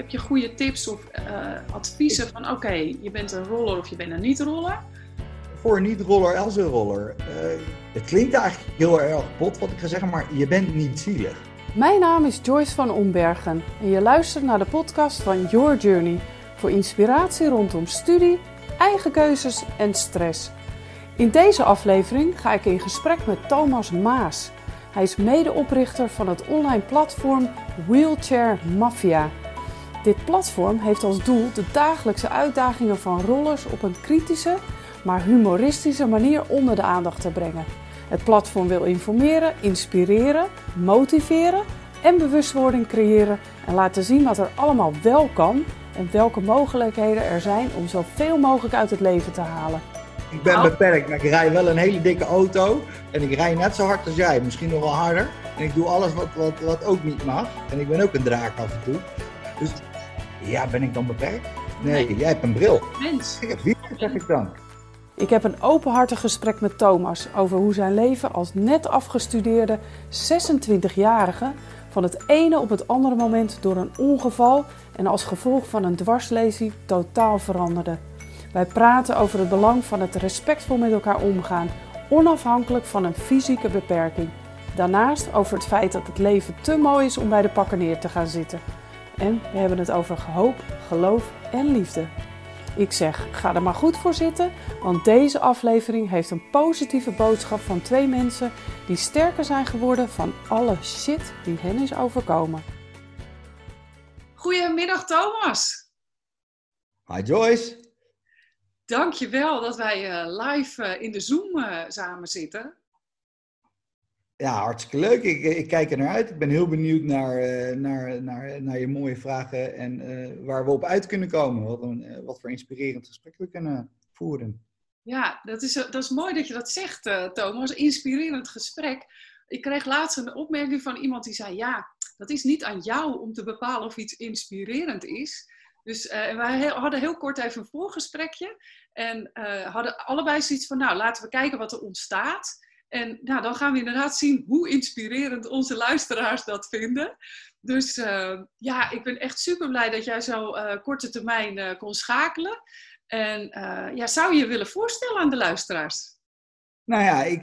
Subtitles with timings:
[0.00, 3.96] Heb je goede tips of uh, adviezen van oké, je bent een roller of je
[3.96, 4.78] bent een niet-roller?
[5.54, 7.14] Voor een niet-roller als een roller.
[7.18, 7.24] Uh,
[7.92, 11.36] het klinkt eigenlijk heel erg bot wat ik ga zeggen, maar je bent niet zielig.
[11.74, 16.20] Mijn naam is Joyce van Ombergen en je luistert naar de podcast van Your Journey
[16.54, 18.38] voor inspiratie rondom studie,
[18.78, 20.50] eigen keuzes en stress.
[21.16, 24.50] In deze aflevering ga ik in gesprek met Thomas Maas.
[24.90, 27.48] Hij is medeoprichter van het online platform
[27.86, 29.30] Wheelchair Mafia.
[30.02, 34.56] Dit platform heeft als doel de dagelijkse uitdagingen van rollers op een kritische,
[35.02, 37.64] maar humoristische manier onder de aandacht te brengen.
[38.08, 41.62] Het platform wil informeren, inspireren, motiveren
[42.02, 45.64] en bewustwording creëren en laten zien wat er allemaal wel kan
[45.96, 49.80] en welke mogelijkheden er zijn om zoveel mogelijk uit het leven te halen.
[50.30, 52.82] Ik ben beperkt, maar ik rij wel een hele dikke auto.
[53.10, 55.28] En ik rij net zo hard als jij, misschien nog wel harder.
[55.56, 57.48] En ik doe alles wat, wat, wat ook niet mag.
[57.70, 59.00] En ik ben ook een draak af en toe.
[59.58, 59.70] Dus
[60.42, 61.48] ja, ben ik dan beperkt?
[61.82, 62.80] Nee, jij hebt een bril.
[63.00, 63.38] Mens.
[63.40, 64.48] Ik heb vier, zeg ik dan.
[65.14, 69.78] Ik heb een openhartig gesprek met Thomas over hoe zijn leven als net afgestudeerde
[70.30, 71.52] 26-jarige
[71.88, 74.64] van het ene op het andere moment door een ongeval
[74.96, 77.98] en als gevolg van een dwarslesie totaal veranderde.
[78.52, 81.68] Wij praten over het belang van het respectvol met elkaar omgaan,
[82.08, 84.28] onafhankelijk van een fysieke beperking.
[84.76, 87.98] Daarnaast over het feit dat het leven te mooi is om bij de pakken neer
[87.98, 88.60] te gaan zitten.
[89.20, 92.08] En we hebben het over hoop, geloof en liefde.
[92.76, 97.60] Ik zeg, ga er maar goed voor zitten, want deze aflevering heeft een positieve boodschap
[97.60, 98.52] van twee mensen
[98.86, 102.62] die sterker zijn geworden van alle shit die hen is overkomen.
[104.34, 105.90] Goedemiddag Thomas.
[107.06, 107.88] Hi Joyce.
[108.84, 112.79] Dankjewel dat wij uh, live uh, in de Zoom uh, samen zitten.
[114.40, 115.22] Ja, hartstikke leuk.
[115.22, 116.30] Ik, ik, kijk er naar uit.
[116.30, 117.36] Ik ben heel benieuwd naar,
[117.76, 121.62] naar, naar, naar je mooie vragen en waar we op uit kunnen komen.
[121.62, 124.66] Wat, een, wat voor inspirerend gesprek we kunnen voeren.
[125.02, 127.02] Ja, dat is, dat is mooi dat je dat zegt,
[127.34, 127.74] Thomas.
[127.74, 129.06] Inspirerend gesprek.
[129.46, 131.86] Ik kreeg laatst een opmerking van iemand die zei: Ja,
[132.16, 135.52] dat is niet aan jou om te bepalen of iets inspirerend is.
[135.82, 138.62] Dus uh, wij hadden heel kort even een voorgesprekje.
[138.92, 139.30] En
[139.72, 142.58] hadden allebei zoiets van, nou, laten we kijken wat er ontstaat.
[142.90, 147.16] En nou, dan gaan we inderdaad zien hoe inspirerend onze luisteraars dat vinden.
[147.60, 150.52] Dus uh, ja, ik ben echt super blij dat jij zo
[150.82, 152.62] korte termijn kon schakelen.
[153.06, 153.40] En
[153.94, 156.18] ja, zou je willen voorstellen aan de luisteraars?
[156.84, 157.42] Nou ja, ik,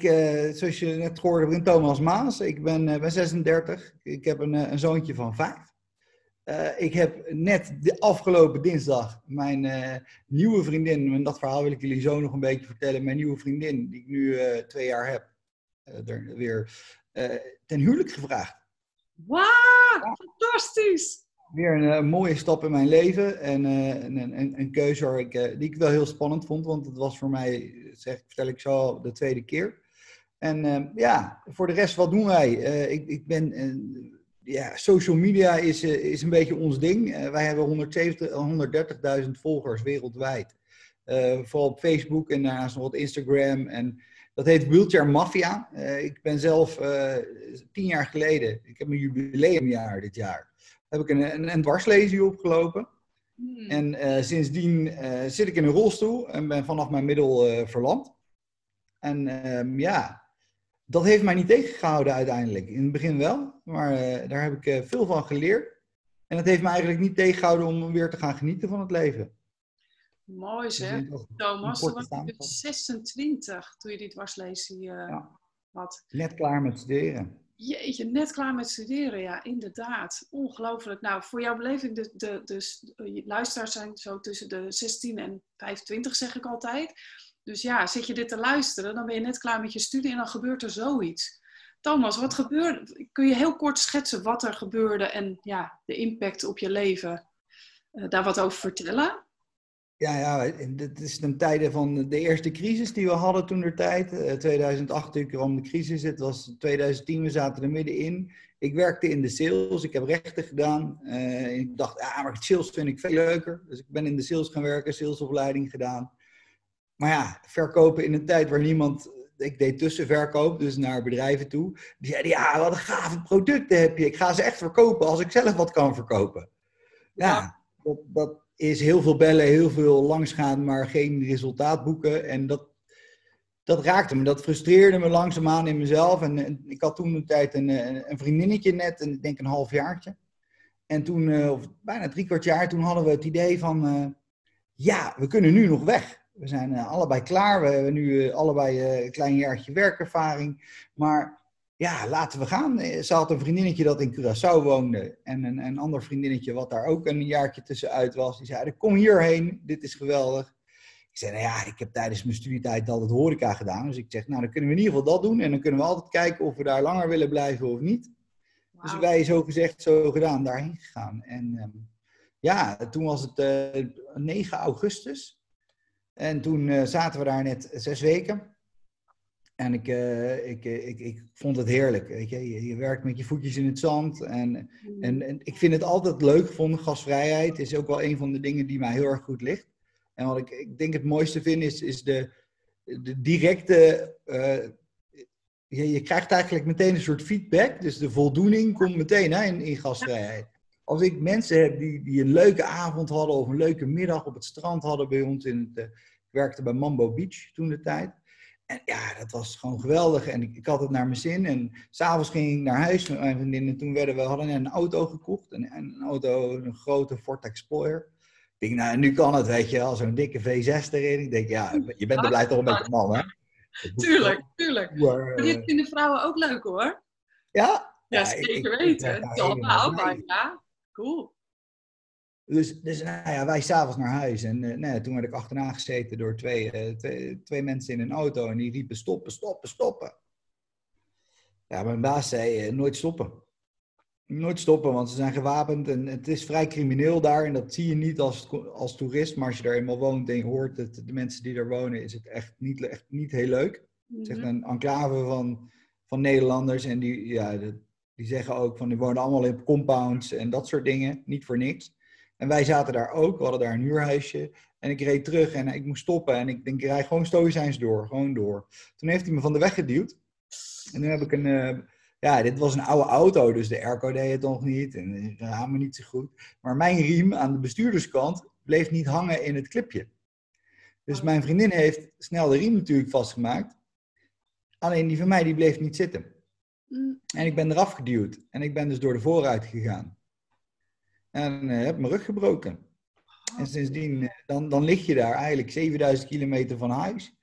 [0.55, 2.39] zoals je net hoorde, ik ben Thomas Maas.
[2.39, 3.93] Ik ben, ben 36.
[4.03, 5.55] Ik heb een, een zoontje van 5.
[6.45, 9.61] Uh, ik heb net de afgelopen dinsdag mijn
[10.27, 13.37] nieuwe vriendin, en dat verhaal wil ik jullie zo nog een beetje vertellen, mijn nieuwe
[13.37, 14.37] vriendin, die ik nu
[14.67, 15.36] twee jaar heb,
[16.05, 16.71] er weer
[17.65, 18.55] ten huwelijk gevraagd.
[19.13, 21.25] Wauw, fantastisch!
[21.53, 25.69] Weer een, mooie stap in mijn leven en een, een, een, keuze waar ik, die
[25.69, 29.11] ik wel heel spannend vond, want het was voor mij, zeg, vertel ik zo, de
[29.11, 29.79] tweede keer.
[30.37, 32.51] En ja, voor de rest, wat doen wij?
[32.89, 33.53] ik, ik ben
[34.47, 37.29] ja, social media is, is een beetje ons ding.
[37.29, 37.89] Wij hebben
[39.23, 40.55] 130.000 volgers wereldwijd.
[41.43, 43.67] Vooral op Facebook en daarnaast nog wat Instagram.
[43.67, 44.01] En
[44.37, 45.69] dat heet Wheelchair Mafia.
[45.97, 46.75] ik ben zelf
[47.71, 50.49] tien jaar geleden, ik heb een jubileumjaar dit jaar,
[50.89, 52.87] heb ik een, een, een dwarslesie opgelopen.
[53.35, 53.69] Hmm.
[53.69, 54.91] En sindsdien
[55.27, 58.13] zit ik in een rolstoel en ben vanaf mijn middel verlamd.
[58.99, 60.23] En ehm, ja,
[60.85, 62.67] dat heeft mij niet tegengehouden uiteindelijk.
[62.67, 63.91] In het begin wel, maar
[64.27, 65.77] daar heb ik veel van geleerd.
[66.27, 69.36] En dat heeft me eigenlijk niet tegengehouden om weer te gaan genieten van het leven.
[70.27, 71.03] Mooi zeg,
[71.35, 71.79] Thomas.
[71.79, 75.39] Toen was je 26 toen je die dwarslesie uh, ja.
[75.71, 76.05] had.
[76.09, 77.39] Net klaar met studeren.
[77.55, 80.27] Jeetje, net klaar met studeren, ja, inderdaad.
[80.29, 81.01] Ongelooflijk.
[81.01, 85.43] Nou, voor jouw beleving, de, de, de, de luisteraars zijn zo tussen de 16 en
[85.57, 86.93] 25, zeg ik altijd.
[87.43, 90.11] Dus ja, zit je dit te luisteren, dan ben je net klaar met je studie
[90.11, 91.39] en dan gebeurt er zoiets.
[91.81, 93.07] Thomas, wat gebeurde?
[93.11, 97.27] Kun je heel kort schetsen wat er gebeurde en ja, de impact op je leven?
[97.93, 99.26] Uh, daar wat over vertellen?
[99.97, 103.73] Ja, ja, dit is ten tijde van de eerste crisis die we hadden toen de
[103.73, 104.13] tijd.
[104.13, 108.31] Uh, 2008 natuurlijk kwam de crisis, het was 2010, we zaten er middenin.
[108.59, 110.99] Ik werkte in de sales, ik heb rechten gedaan.
[111.03, 113.63] Uh, ik dacht, ja, maar sales vind ik veel leuker.
[113.67, 116.11] Dus ik ben in de sales gaan werken, salesopleiding gedaan.
[116.95, 119.09] Maar ja, verkopen in een tijd waar niemand.
[119.37, 121.77] Ik deed tussenverkoop, dus naar bedrijven toe.
[121.97, 124.05] Die zeiden: Ja, wat een gave producten heb je.
[124.05, 126.49] Ik ga ze echt verkopen als ik zelf wat kan verkopen.
[127.13, 132.25] Ja, dat, dat is heel veel bellen, heel veel langsgaan, maar geen resultaat boeken.
[132.25, 132.67] En dat,
[133.63, 134.23] dat raakte me.
[134.23, 136.21] Dat frustreerde me langzaamaan in mezelf.
[136.21, 137.69] En, ik had toen een tijd een,
[138.11, 140.15] een vriendinnetje net, en ik denk een halfjaartje.
[140.85, 144.05] En toen, uh, of bijna drie kwart jaar, toen hadden we het idee van, uh,
[144.73, 146.25] ja, we kunnen nu nog weg.
[146.33, 150.61] We zijn uh, allebei klaar, we hebben nu allebei een klein jaartje werkervaring.
[150.93, 151.36] Maar
[151.77, 152.79] ja, laten we gaan.
[152.79, 155.17] Ze had een vriendinnetje dat in Curaçao woonde.
[155.23, 158.37] En een, een ander vriendinnetje wat daar ook een jaartje tussenuit was.
[158.37, 160.55] Die zeiden, kom hierheen, dit is geweldig.
[161.11, 163.87] Ik zei, nou ja, ik heb tijdens mijn studietijd altijd horeca gedaan.
[163.87, 165.39] Dus ik zeg, nou dan kunnen we in ieder geval dat doen.
[165.39, 168.11] En dan kunnen we altijd kijken of we daar langer willen blijven of niet.
[168.81, 171.23] Dus wij zo gezegd, zo gedaan, daarheen gegaan.
[171.23, 171.89] En um,
[172.39, 173.39] ja, toen was het
[173.75, 173.85] uh,
[174.15, 175.41] 9 augustus.
[176.13, 178.55] En toen uh, zaten we daar net zes weken.
[179.57, 182.07] En ik, uh, ik, ik, ik vond het heerlijk.
[182.07, 182.49] Weet je?
[182.49, 182.67] je?
[182.67, 184.21] Je, werkt met je voetjes in het zand.
[184.21, 184.69] En,
[184.99, 186.79] en, en ik vind het altijd leuk gevonden.
[186.79, 189.67] Gasvrijheid is ook wel een van de dingen die mij heel erg goed ligt.
[190.13, 192.29] En wat ik, ik denk het mooiste vind is, is de,
[192.83, 194.57] de directe uh,
[195.67, 197.81] je, je, krijgt eigenlijk meteen een soort feedback.
[197.81, 200.47] Dus de voldoening komt meteen hè, in, in gastvrijheid.
[200.83, 204.33] Als ik mensen heb die, die een leuke avond hadden of een leuke middag op
[204.33, 205.45] het strand hadden bij ons.
[205.45, 208.11] In het, ik werkte bij Mambo Beach toen de tijd.
[208.67, 210.27] En ja, dat was gewoon geweldig.
[210.27, 211.45] En ik, ik had het naar mijn zin.
[211.45, 213.67] En s'avonds ging ik naar huis met mijn vriendin.
[213.67, 215.51] En toen werden we, hadden een auto gekocht.
[215.51, 218.07] Een, een auto, een grote Ford Explorer.
[218.57, 219.95] Ik denk, nou, nu kan het, weet je wel.
[219.95, 221.19] Zo'n dikke V6 erin.
[221.19, 223.21] Ik denk, ja, je bent er blij toch een beetje man, hè?
[223.95, 224.95] Tuurlijk, tuurlijk.
[224.95, 227.03] Maar dit vinden vrouwen ook leuk hoor.
[227.51, 227.95] Ja?
[228.07, 229.13] Ja, zeker weten.
[229.13, 230.61] Het is allemaal, ja,
[230.91, 231.35] cool.
[232.47, 234.43] Dus, dus nou ja, wij s'avonds naar huis.
[234.43, 237.99] En uh, nou toen werd ik achterna gezeten door twee, uh, twee, twee, mensen in
[237.99, 238.49] een auto.
[238.49, 240.13] En die riepen stoppen, stoppen, stoppen.
[241.67, 243.31] Ja, mijn baas zei uh, nooit stoppen.
[244.25, 245.87] Nooit stoppen, want ze zijn gewapend.
[245.87, 247.45] En het is vrij crimineel daar.
[247.45, 249.35] En dat zie je niet als, als toerist.
[249.35, 252.03] Maar als je daar eenmaal woont en je hoort het, de mensen die daar wonen,
[252.03, 253.85] is het echt niet, echt niet heel leuk.
[254.07, 255.71] Het is echt een enclave van,
[256.05, 256.85] van Nederlanders.
[256.85, 257.57] En die, ja,
[258.15, 261.23] die zeggen ook van die wonen allemaal in compounds en dat soort dingen.
[261.25, 261.95] Niet voor niks.
[262.37, 264.51] En wij zaten daar ook, we hadden daar een huurhuisje.
[264.79, 266.35] En ik reed terug en ik moest stoppen.
[266.35, 268.67] En ik denk, ik rijd gewoon stoïcijns door, gewoon door.
[268.95, 270.17] Toen heeft hij me van de weg geduwd.
[270.93, 271.45] En toen heb ik een...
[271.45, 271.77] Uh,
[272.19, 274.95] ja, dit was een oude auto, dus de airco deed het nog niet.
[274.95, 276.57] En de ramen niet zo goed.
[276.61, 280.07] Maar mijn riem aan de bestuurderskant bleef niet hangen in het clipje.
[281.03, 283.75] Dus mijn vriendin heeft snel de riem natuurlijk vastgemaakt.
[284.77, 286.25] Alleen die van mij, die bleef niet zitten.
[287.35, 288.39] En ik ben eraf geduwd.
[288.49, 290.17] En ik ben dus door de vooruit gegaan.
[291.31, 292.79] En uh, heb mijn rug gebroken.
[293.57, 297.35] En sindsdien, uh, dan, dan lig je daar eigenlijk 7000 kilometer van huis.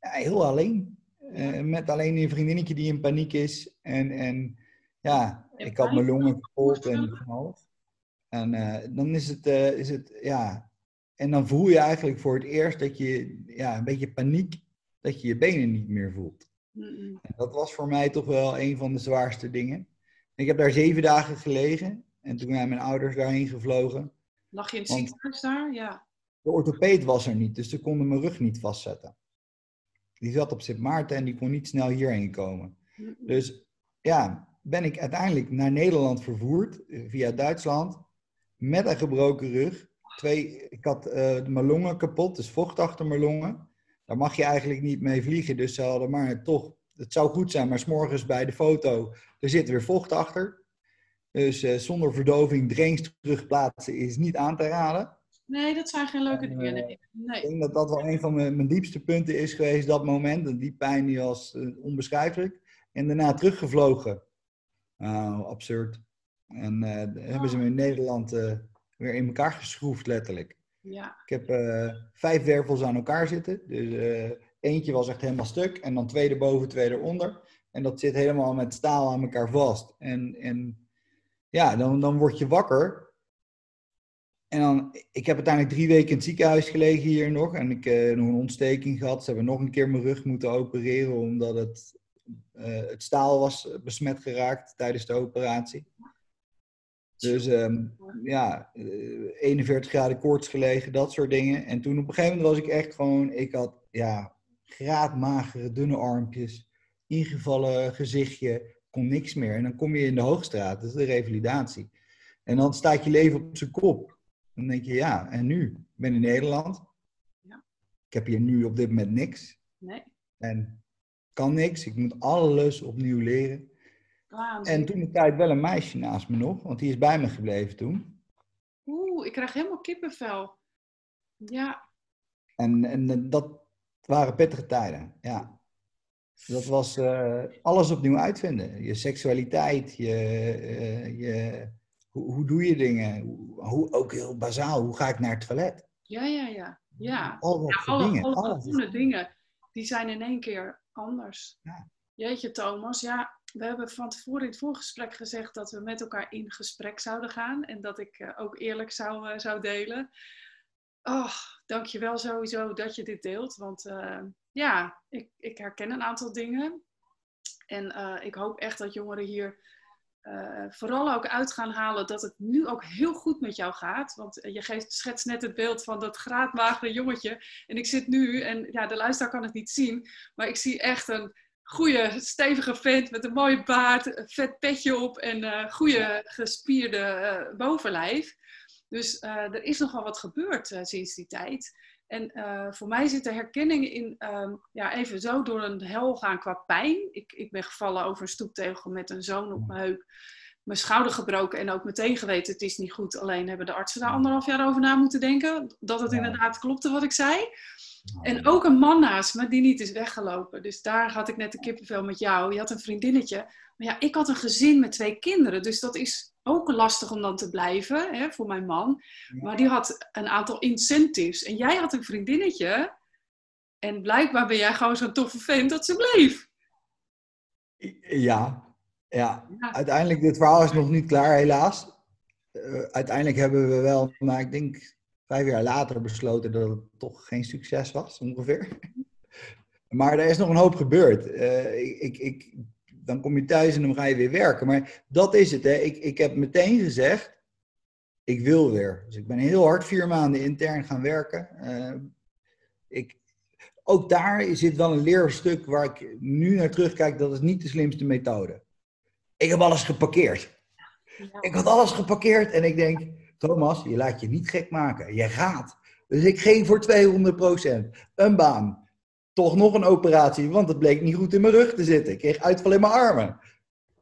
[0.00, 0.98] Ja, heel alleen.
[1.32, 3.74] Uh, met alleen een vriendinnetje die in paniek is.
[3.82, 4.58] En, en
[5.00, 7.68] ja, ik had mijn longen kapot en van alles.
[8.28, 8.50] En
[8.94, 9.46] dan is het,
[9.76, 10.66] is het, ja...
[11.14, 14.60] En dan voel je eigenlijk voor het eerst dat je, ja, een beetje paniek,
[15.00, 16.48] dat je je benen niet meer voelt.
[17.22, 19.88] En dat was voor mij toch wel een van de zwaarste dingen.
[20.34, 22.04] Ik heb daar zeven dagen gelegen.
[22.28, 24.12] En toen zijn mijn ouders daarheen gevlogen.
[24.48, 25.72] Lag je in het ziekenhuis daar?
[25.72, 26.06] Ja.
[26.40, 29.16] De orthopeed was er niet, dus ze konden mijn rug niet vastzetten.
[30.14, 32.78] Die zat op Sint Maarten en die kon niet snel hierheen komen.
[33.18, 33.66] Dus
[34.00, 37.98] ja, ben ik uiteindelijk naar Nederland vervoerd eh, via Duitsland
[38.56, 39.88] met een gebroken rug.
[40.16, 41.12] Twee, ik had uh,
[41.46, 43.68] mijn longen kapot, dus vocht achter mijn longen.
[44.06, 47.50] Daar mag je eigenlijk niet mee vliegen, dus ze hadden maar toch, het zou goed
[47.50, 50.57] zijn, maar s'morgens bij de foto, er zit weer vocht achter.
[51.38, 55.16] Dus uh, zonder verdoving drains terugplaatsen is niet aan te raden.
[55.46, 56.74] Nee, dat zijn geen leuke dingen.
[56.74, 56.98] Nee.
[57.10, 57.42] nee.
[57.42, 60.46] Ik denk dat dat wel een van mijn, mijn, diepste punten is geweest, dat moment.
[60.46, 62.60] En die pijn die was uh, onbeschrijfelijk.
[62.92, 64.22] En daarna teruggevlogen.
[64.96, 66.00] Nou, absurd.
[66.48, 68.30] En uh, hebben ze me in Nederland
[68.96, 70.56] weer in elkaar geschroefd, letterlijk.
[70.80, 71.16] Ja.
[71.26, 71.46] Ik heb
[72.12, 73.60] vijf wervels aan elkaar zitten.
[73.66, 75.76] Dus eentje was echt helemaal stuk.
[75.76, 77.40] En dan twee erboven, twee eronder.
[77.70, 79.94] En dat zit helemaal met staal aan elkaar vast.
[79.98, 80.87] En, en
[81.50, 83.12] ja, dan, dan word je wakker.
[84.48, 87.54] En dan, ik heb uiteindelijk drie weken in het ziekenhuis gelegen hier nog.
[87.54, 89.20] En ik heb uh, nog een ontsteking gehad.
[89.20, 92.00] Ze hebben nog een keer mijn rug moeten opereren, omdat het,
[92.54, 95.86] uh, het staal was besmet geraakt tijdens de operatie.
[97.16, 101.64] Dus um, ja, uh, 41 graden koorts gelegen, dat soort dingen.
[101.64, 105.96] En toen op een gegeven moment was ik echt gewoon, ik had ja, graadmagere, dunne
[105.96, 106.68] armpjes,
[107.06, 109.54] ingevallen gezichtje, kon niks meer.
[109.54, 111.90] En dan kom je in de Hoogstraat, dat is de revalidatie.
[112.42, 114.18] En dan staat je leven op zijn kop.
[114.54, 115.64] Dan denk je, ja, en nu?
[115.66, 116.82] Ik ben in Nederland.
[117.40, 117.64] Ja.
[118.06, 119.58] Ik heb hier nu op dit moment niks.
[119.78, 120.02] Nee.
[120.38, 120.82] En
[121.32, 121.86] kan niks.
[121.86, 123.70] Ik moet alles opnieuw leren.
[124.62, 127.28] En toen de tijd wel een meisje naast me nog, want die is bij me
[127.28, 128.22] gebleven toen.
[128.86, 130.58] Oeh, ik krijg helemaal kippenvel.
[131.36, 131.88] Ja.
[132.56, 133.60] En, en dat
[134.00, 135.57] waren pittige tijden, ja.
[136.46, 138.82] Dat was uh, alles opnieuw uitvinden.
[138.82, 140.06] Je seksualiteit, je,
[140.60, 141.68] uh, je
[142.10, 143.20] Hoe, hoe doe je dingen?
[143.22, 145.86] Hoe, hoe- ook heel bazaal, hoe ga ik naar het toilet?
[146.02, 146.80] Ja, ja, ja.
[146.98, 148.34] Ja, Al dat ja alle, dingen.
[148.34, 149.36] alle dingen,
[149.72, 151.58] die zijn in één keer anders.
[151.62, 151.88] Ja.
[152.14, 153.00] Jeetje, Thomas.
[153.00, 157.00] Ja, we hebben van tevoren in het voorgesprek gezegd dat we met elkaar in gesprek
[157.00, 157.64] zouden gaan.
[157.64, 160.10] En dat ik eh, ook eerlijk zou, eh, zou delen.
[161.02, 161.32] Oh,
[161.66, 163.54] dankjewel sowieso dat je dit deelt.
[163.56, 164.20] Want eh,
[164.52, 166.82] ja, ik, ik herken een aantal dingen.
[167.66, 169.58] En eh, ik hoop echt dat jongeren hier
[170.20, 174.14] eh, vooral ook uit gaan halen dat het nu ook heel goed met jou gaat.
[174.14, 177.42] Want eh, je geeft, schetst net het beeld van dat graadmagere jongetje.
[177.66, 180.80] En ik zit nu, en ja, de luisteraar kan het niet zien, maar ik zie
[180.80, 185.70] echt een goede, stevige vent met een mooie baard, een vet petje op en eh
[185.72, 188.34] goede gespierde bovenlijf.
[188.88, 191.72] Dus er is nogal wat gebeurd sinds die tijd.
[192.08, 196.16] En eh, voor mij zit de herkenning in, ehm, ja, even zo door een hel
[196.16, 197.08] gaan qua pijn.
[197.10, 200.04] Ik, ik ben gevallen over een stoeptegel met een zoon op mijn heup.
[200.62, 203.18] Mijn schouder gebroken en ook meteen geweten, het is niet goed.
[203.18, 205.76] Alleen hebben de artsen daar anderhalf jaar over na moeten denken.
[205.80, 207.36] Dat het inderdaad klopte wat ik zei.
[208.22, 210.62] En ook een man naast me die niet is weggelopen.
[210.62, 212.52] Dus daar had ik net de kippenvel met jou.
[212.52, 213.36] Je had een vriendinnetje.
[213.76, 215.62] Maar ja, ik had een gezin met twee kinderen.
[215.62, 219.02] Dus dat is ook lastig om dan te blijven hè, voor mijn man.
[219.40, 221.42] Maar die had een aantal incentives.
[221.42, 222.96] En jij had een vriendinnetje.
[223.78, 226.48] En blijkbaar ben jij gewoon zo'n toffe vent dat ze bleef.
[228.00, 228.76] Ja,
[229.08, 229.46] ja.
[229.58, 229.72] Ja.
[229.72, 231.96] Uiteindelijk, dit verhaal is nog niet klaar, helaas.
[232.52, 234.96] Eh, uiteindelijk hebben we wel, nou, ik denk
[235.28, 238.68] vijf jaar later besloten dat het toch geen succes was, ongeveer.
[239.88, 241.30] Maar er is nog een hoop gebeurd.
[241.30, 242.54] Eh, ik, ik, ik,
[242.84, 244.66] dan kom je thuis en dan ga je weer werken.
[244.66, 245.74] Maar dat is het, hè.
[245.74, 247.38] Ik, ik heb meteen gezegd,
[248.24, 249.04] ik wil weer.
[249.06, 251.48] Dus ik ben heel hard vier maanden intern gaan werken.
[251.58, 251.94] Eh,
[252.88, 253.16] ik,
[253.84, 257.18] ook daar zit wel een leerstuk waar ik nu naar terugkijk.
[257.18, 258.62] Dat is niet de slimste methode.
[259.36, 260.56] Ik heb alles geparkeerd.
[261.40, 263.00] Ik had alles geparkeerd en ik denk,
[263.38, 265.14] Thomas, je laat je niet gek maken.
[265.14, 265.78] Je gaat.
[266.08, 268.86] Dus ik ging voor 200% Een baan.
[269.32, 272.12] Toch nog een operatie, want het bleek niet goed in mijn rug te zitten.
[272.12, 273.40] Ik kreeg uitval in mijn armen.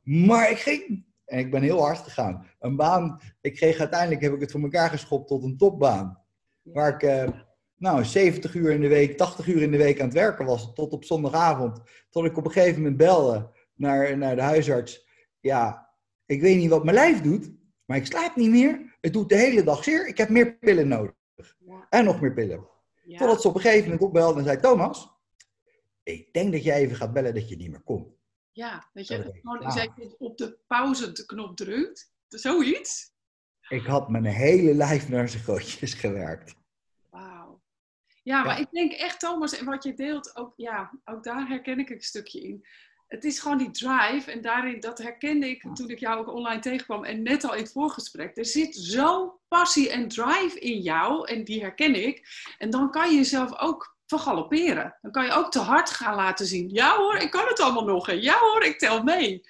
[0.02, 1.04] Maar ik ging.
[1.24, 2.46] En ik ben heel hard gegaan.
[2.58, 6.22] Een baan, ik kreeg uiteindelijk, heb ik het voor elkaar geschopt tot een topbaan.
[6.62, 7.28] Waar ik, eh,
[7.76, 10.72] nou, 70 uur in de week, 80 uur in de week aan het werken was.
[10.74, 11.80] Tot op zondagavond.
[12.10, 15.06] Tot ik op een gegeven moment belde naar, naar de huisarts.
[15.40, 15.90] Ja,
[16.26, 17.50] ik weet niet wat mijn lijf doet,
[17.86, 18.96] maar ik slaap niet meer.
[19.00, 20.06] Het doet de hele dag zeer.
[20.06, 21.14] Ik heb meer pillen nodig.
[21.58, 21.86] Ja.
[21.90, 22.68] En nog meer pillen.
[23.04, 23.18] Ja.
[23.18, 25.10] Totdat ze op een gegeven moment opbelde en zei: Thomas,
[26.02, 28.14] ik denk dat jij even gaat bellen dat je niet meer komt.
[28.52, 32.12] Ja, dat je gewoon op de pauzeknop drukt.
[32.28, 33.14] Zoiets.
[33.68, 36.54] Ik had mijn hele lijf naar zijn gootjes gewerkt.
[37.10, 37.60] Wauw.
[38.22, 38.60] Ja, maar Ja.
[38.60, 42.00] ik denk echt, Thomas, en wat je deelt, ook, ja, ook daar herken ik een
[42.00, 42.66] stukje in.
[43.06, 46.60] Het is gewoon die drive en daarin, dat herkende ik toen ik jou ook online
[46.60, 48.36] tegenkwam en net al in het voorgesprek.
[48.36, 52.28] Er zit zo passie en drive in jou en die herken ik.
[52.58, 54.98] En dan kan je jezelf ook vergalopperen.
[55.00, 56.68] Dan kan je ook te hard gaan laten zien.
[56.68, 58.12] Ja hoor, ik kan het allemaal nog.
[58.12, 59.40] Ja hoor, ik tel mee.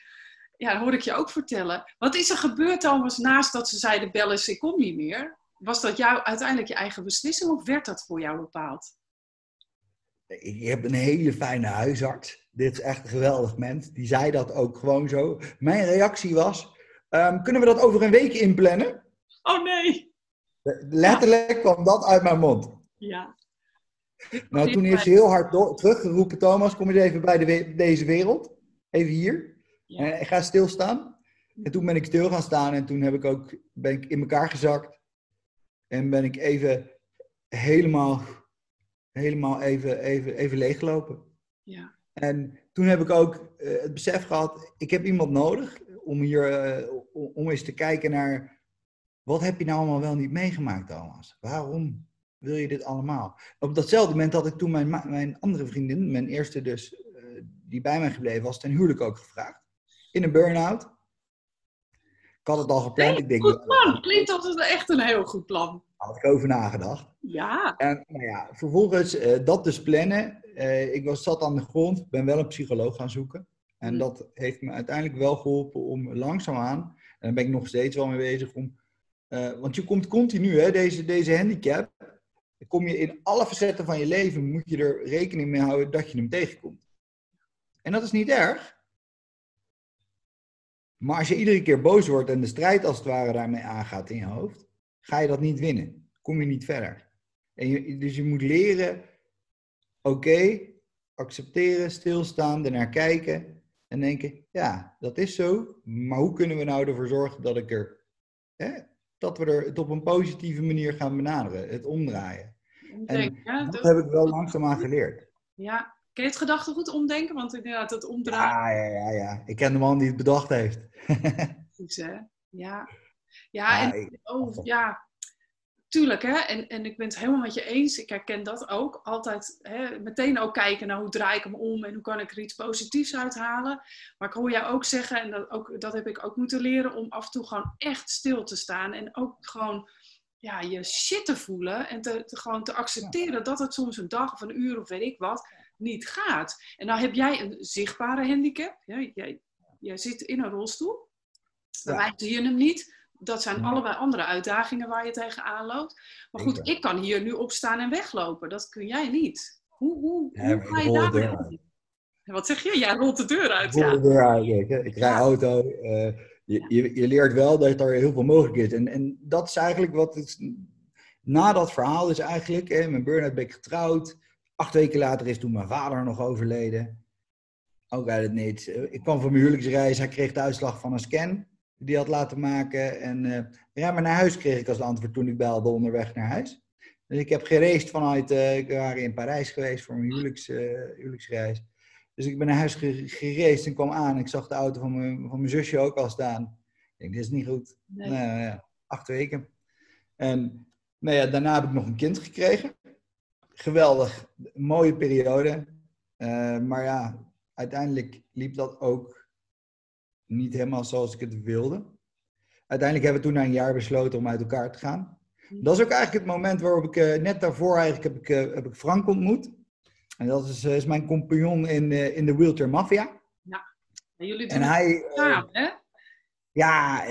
[0.56, 1.94] Ja, dat hoor ik je ook vertellen.
[1.98, 5.38] Wat is er gebeurd, Thomas, naast dat ze zeiden bel eens, ik kom niet meer?
[5.58, 8.94] Was dat jou, uiteindelijk je eigen beslissing of werd dat voor jou bepaald?
[10.26, 12.45] Ik heb een hele fijne huisarts.
[12.56, 13.92] Dit is echt een geweldig mens.
[13.92, 15.40] Die zei dat ook gewoon zo.
[15.58, 16.72] Mijn reactie was:
[17.08, 19.04] ehm, kunnen we dat over een week inplannen?
[19.42, 20.14] Oh nee!
[20.88, 22.70] Letterlijk kwam dat uit mijn mond.
[22.96, 23.34] Ja.
[24.50, 28.04] Nou, toen heeft ze heel hard teruggeroepen: Thomas, kom eens even bij de we- deze
[28.04, 28.54] wereld.
[28.90, 29.56] Even hier.
[29.86, 30.12] Ja.
[30.12, 31.16] En ik ga stilstaan.
[31.62, 34.20] En toen ben ik stil gaan staan en toen heb ik ook, ben ik in
[34.20, 34.98] elkaar gezakt.
[35.86, 36.90] En ben ik even
[37.48, 38.22] helemaal,
[39.12, 41.38] helemaal even, even, even leeggelopen.
[41.62, 41.95] Ja.
[42.20, 46.50] En toen heb ik ook eh, het besef gehad, ik heb iemand nodig om hier,
[46.50, 48.60] eh, om, eens te kijken naar,
[49.22, 51.36] wat heb je nou allemaal wel niet meegemaakt, Thomas?
[51.40, 52.08] Waarom
[52.38, 53.40] wil je dit allemaal?
[53.58, 57.80] Op datzelfde moment had ik toen mijn, mijn andere vriendin, mijn eerste dus, eh, die
[57.80, 59.62] bij mij gebleven was, ten huwelijk ook gevraagd.
[60.12, 60.82] In een burn-out.
[62.40, 63.18] Ik had het al gepland.
[63.18, 64.00] Ik denk, Goed plan.
[64.00, 65.84] Klinkt als een, echt een heel goed plan.
[65.96, 67.06] Daar had ik over nagedacht.
[67.20, 67.76] Ja.
[67.76, 70.42] En nou ja, vervolgens eh, dat dus plannen.
[70.54, 73.48] Eh, ik was, zat aan de grond, ben wel een psycholoog gaan zoeken.
[73.78, 73.98] En Mm.
[73.98, 78.06] dat heeft me uiteindelijk wel geholpen om langzaamaan, en daar ben ik nog steeds wel
[78.06, 78.76] mee bezig, om,
[79.28, 81.90] eh, want je komt continu, hè, deze, deze handicap,
[82.58, 85.90] dan kom je in alle facetten van je leven, moet je er rekening mee houden
[85.90, 86.90] dat je hem tegenkomt.
[87.82, 88.74] En dat is niet erg.
[90.96, 94.10] Maar als je iedere keer boos wordt en de strijd als het ware daarmee aangaat
[94.10, 94.65] in je hoofd,
[95.06, 96.08] ga je dat niet winnen.
[96.22, 97.08] Kom je niet verder.
[97.54, 99.02] En je, dus je moet leren,
[100.02, 100.60] oké,
[101.14, 106.88] accepteren, stilstaan, ernaar kijken en denken, ja, dat is zo, maar hoe kunnen we nou
[106.88, 108.04] ervoor zorgen dat ik er
[108.56, 108.72] hè,
[109.18, 112.54] dat we er het op een positieve manier gaan benaderen, het omdraaien.
[113.06, 115.28] En dat heb ik wel langzaamaan geleerd.
[115.54, 117.34] Ja, Ken je het gedachtegoed omdenken?
[117.34, 118.92] Want inderdaad, het omdraaien.
[118.92, 119.42] Ja, ja, ja, ja.
[119.46, 120.80] Ik ken de man die het bedacht heeft.
[121.76, 122.18] Goed, hè?
[122.48, 122.88] Ja.
[123.50, 125.06] Ja, en, oh, ja,
[125.88, 126.38] tuurlijk, hè?
[126.38, 127.98] En, en ik ben het helemaal met je eens.
[127.98, 129.00] Ik herken dat ook.
[129.02, 132.30] Altijd hè, meteen ook kijken naar hoe draai ik hem om en hoe kan ik
[132.30, 133.80] er iets positiefs uithalen.
[134.18, 136.94] Maar ik hoor jou ook zeggen, en dat, ook, dat heb ik ook moeten leren,
[136.94, 138.92] om af en toe gewoon echt stil te staan.
[138.92, 139.88] En ook gewoon
[140.38, 144.08] ja, je shit te voelen en te, te gewoon te accepteren dat het soms een
[144.08, 146.62] dag of een uur of weet ik wat niet gaat.
[146.76, 148.82] En nou heb jij een zichtbare handicap.
[148.84, 149.40] Ja, jij,
[149.80, 151.08] jij zit in een rolstoel.
[151.70, 151.94] Ja.
[151.94, 152.94] mij zie je hem niet.
[153.18, 156.00] Dat zijn allebei andere uitdagingen waar je tegenaan loopt.
[156.30, 158.48] Maar goed, ik kan hier nu opstaan en weglopen.
[158.48, 159.62] Dat kun jij niet.
[159.68, 161.60] Hoe, hoe, hoe ga je daarmee
[162.24, 162.78] Wat zeg je?
[162.78, 163.76] Ja, rolt de deur uit.
[163.76, 164.46] Ik rol de deur uit.
[164.46, 165.70] Ik, ik rij auto.
[165.82, 166.08] Uh,
[166.44, 168.72] je, je, je, leert wel dat er heel veel mogelijk is.
[168.72, 170.38] En, en dat is eigenlijk wat het,
[171.20, 174.18] na dat verhaal is eigenlijk, hè, mijn burn-out ben ik getrouwd.
[174.56, 177.04] Acht weken later is toen mijn vader nog overleden.
[177.88, 178.66] Ook uit het niet.
[178.90, 179.98] Ik kwam van mijn huwelijksreis.
[179.98, 181.46] Hij kreeg de uitslag van een scan
[181.78, 183.00] die had laten maken.
[183.00, 183.40] En uh,
[183.72, 186.64] ja, maar naar huis kreeg ik als antwoord toen ik belde onderweg naar huis.
[187.06, 190.80] Dus ik heb gereisd vanuit, uh, ik waren in Parijs geweest voor mijn huwelijks, uh,
[190.96, 191.62] huwelijksreis.
[192.14, 194.18] Dus ik ben naar huis gereisd en kwam aan.
[194.18, 196.58] Ik zag de auto van mijn, van mijn zusje ook al staan.
[196.72, 197.76] Ik denk, dit is niet goed.
[197.86, 198.10] Nee.
[198.10, 199.48] Nou, ja, acht weken.
[200.16, 200.66] En
[200.98, 202.74] nou ja, daarna heb ik nog een kind gekregen
[203.56, 204.30] geweldig.
[204.54, 205.66] Mooie periode.
[206.18, 207.18] Uh, maar ja,
[207.54, 209.15] uiteindelijk liep dat ook
[210.26, 211.84] niet helemaal zoals ik het wilde.
[212.66, 215.18] Uiteindelijk hebben we toen na een jaar besloten om uit elkaar te gaan.
[215.48, 218.54] Dat is ook eigenlijk het moment waarop ik, uh, net daarvoor eigenlijk heb ik, uh,
[218.54, 219.50] heb ik Frank ontmoet.
[220.18, 223.20] En dat is, is mijn compagnon in, in de Wheelchair Mafia.
[223.42, 223.64] Ja,
[224.16, 225.68] en jullie doen en hij, samen, hè?
[226.52, 227.06] Ja,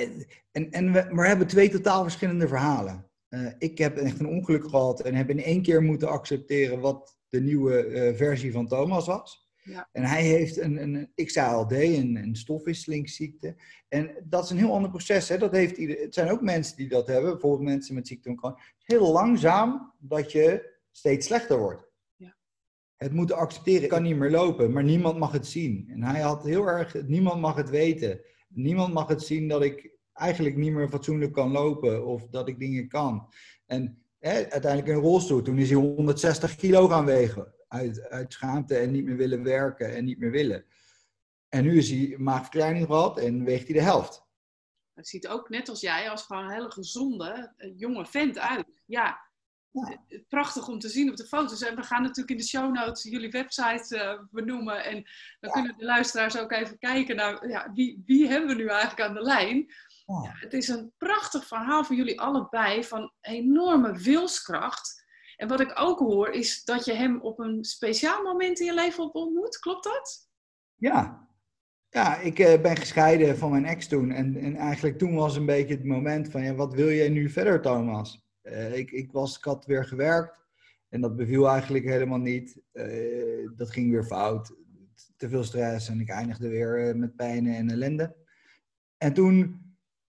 [0.51, 3.09] en, en we, maar we hebben twee totaal verschillende verhalen.
[3.29, 7.17] Uh, ik heb echt een ongeluk gehad en heb in één keer moeten accepteren wat
[7.29, 9.44] de nieuwe uh, versie van Thomas was.
[9.65, 9.89] Ja.
[9.91, 13.55] En hij heeft een, een XALD, een, een stofwisselingsziekte.
[13.87, 15.29] En dat is een heel ander proces.
[15.29, 15.37] Hè?
[15.37, 18.59] Dat heeft ieder, het zijn ook mensen die dat hebben, bijvoorbeeld mensen met ziekte van
[18.77, 21.91] Heel langzaam dat je steeds slechter wordt.
[22.15, 22.35] Ja.
[22.95, 23.83] Het moeten accepteren.
[23.83, 25.89] Ik kan niet meer lopen, maar niemand mag het zien.
[25.89, 28.21] En hij had heel erg, niemand mag het weten.
[28.47, 32.59] Niemand mag het zien dat ik eigenlijk niet meer fatsoenlijk kan lopen of dat ik
[32.59, 33.27] dingen kan.
[33.65, 37.54] En hè, uiteindelijk in een rolstoel, toen is hij 160 kilo gaan wegen.
[37.75, 40.65] Uit, uit schaamte en niet meer willen werken en niet meer willen.
[41.49, 44.23] En nu is hij maagverkleining gehad en weegt hij de helft.
[44.93, 48.81] Het ziet ook net als jij, als gewoon een hele gezonde, eh, jonge vent uit.
[48.85, 49.19] Ja,
[49.71, 51.61] eh, prachtig om te zien op de foto's.
[51.61, 54.83] En we gaan natuurlijk in de show notes jullie website uh, benoemen.
[54.83, 55.03] En
[55.39, 59.01] dan kunnen de luisteraars ook even kijken naar ja, wie, wie hebben we nu eigenlijk
[59.01, 59.65] aan de lijn.
[60.05, 65.04] Ja, het is een prachtig verhaal voor jullie allebei van enorme wilskracht.
[65.37, 68.73] En wat ik ook hoor is dat je hem op een speciaal moment in je
[68.73, 69.59] leven op ontmoet.
[69.59, 70.29] Klopt dat?
[70.75, 71.27] Ja,
[71.89, 74.11] ja ik uh, ben gescheiden van mijn ex toen.
[74.11, 77.29] En, en eigenlijk toen was een beetje het moment van, ja, wat wil jij nu
[77.29, 78.23] verder, Thomas?
[78.43, 80.43] Uh, ik, ik, was, ik had weer gewerkt
[80.89, 82.61] en dat beviel eigenlijk helemaal niet.
[82.73, 84.55] Uh, dat ging weer fout.
[85.17, 88.15] Te veel stress en ik eindigde weer met pijn en ellende.
[88.97, 89.64] En toen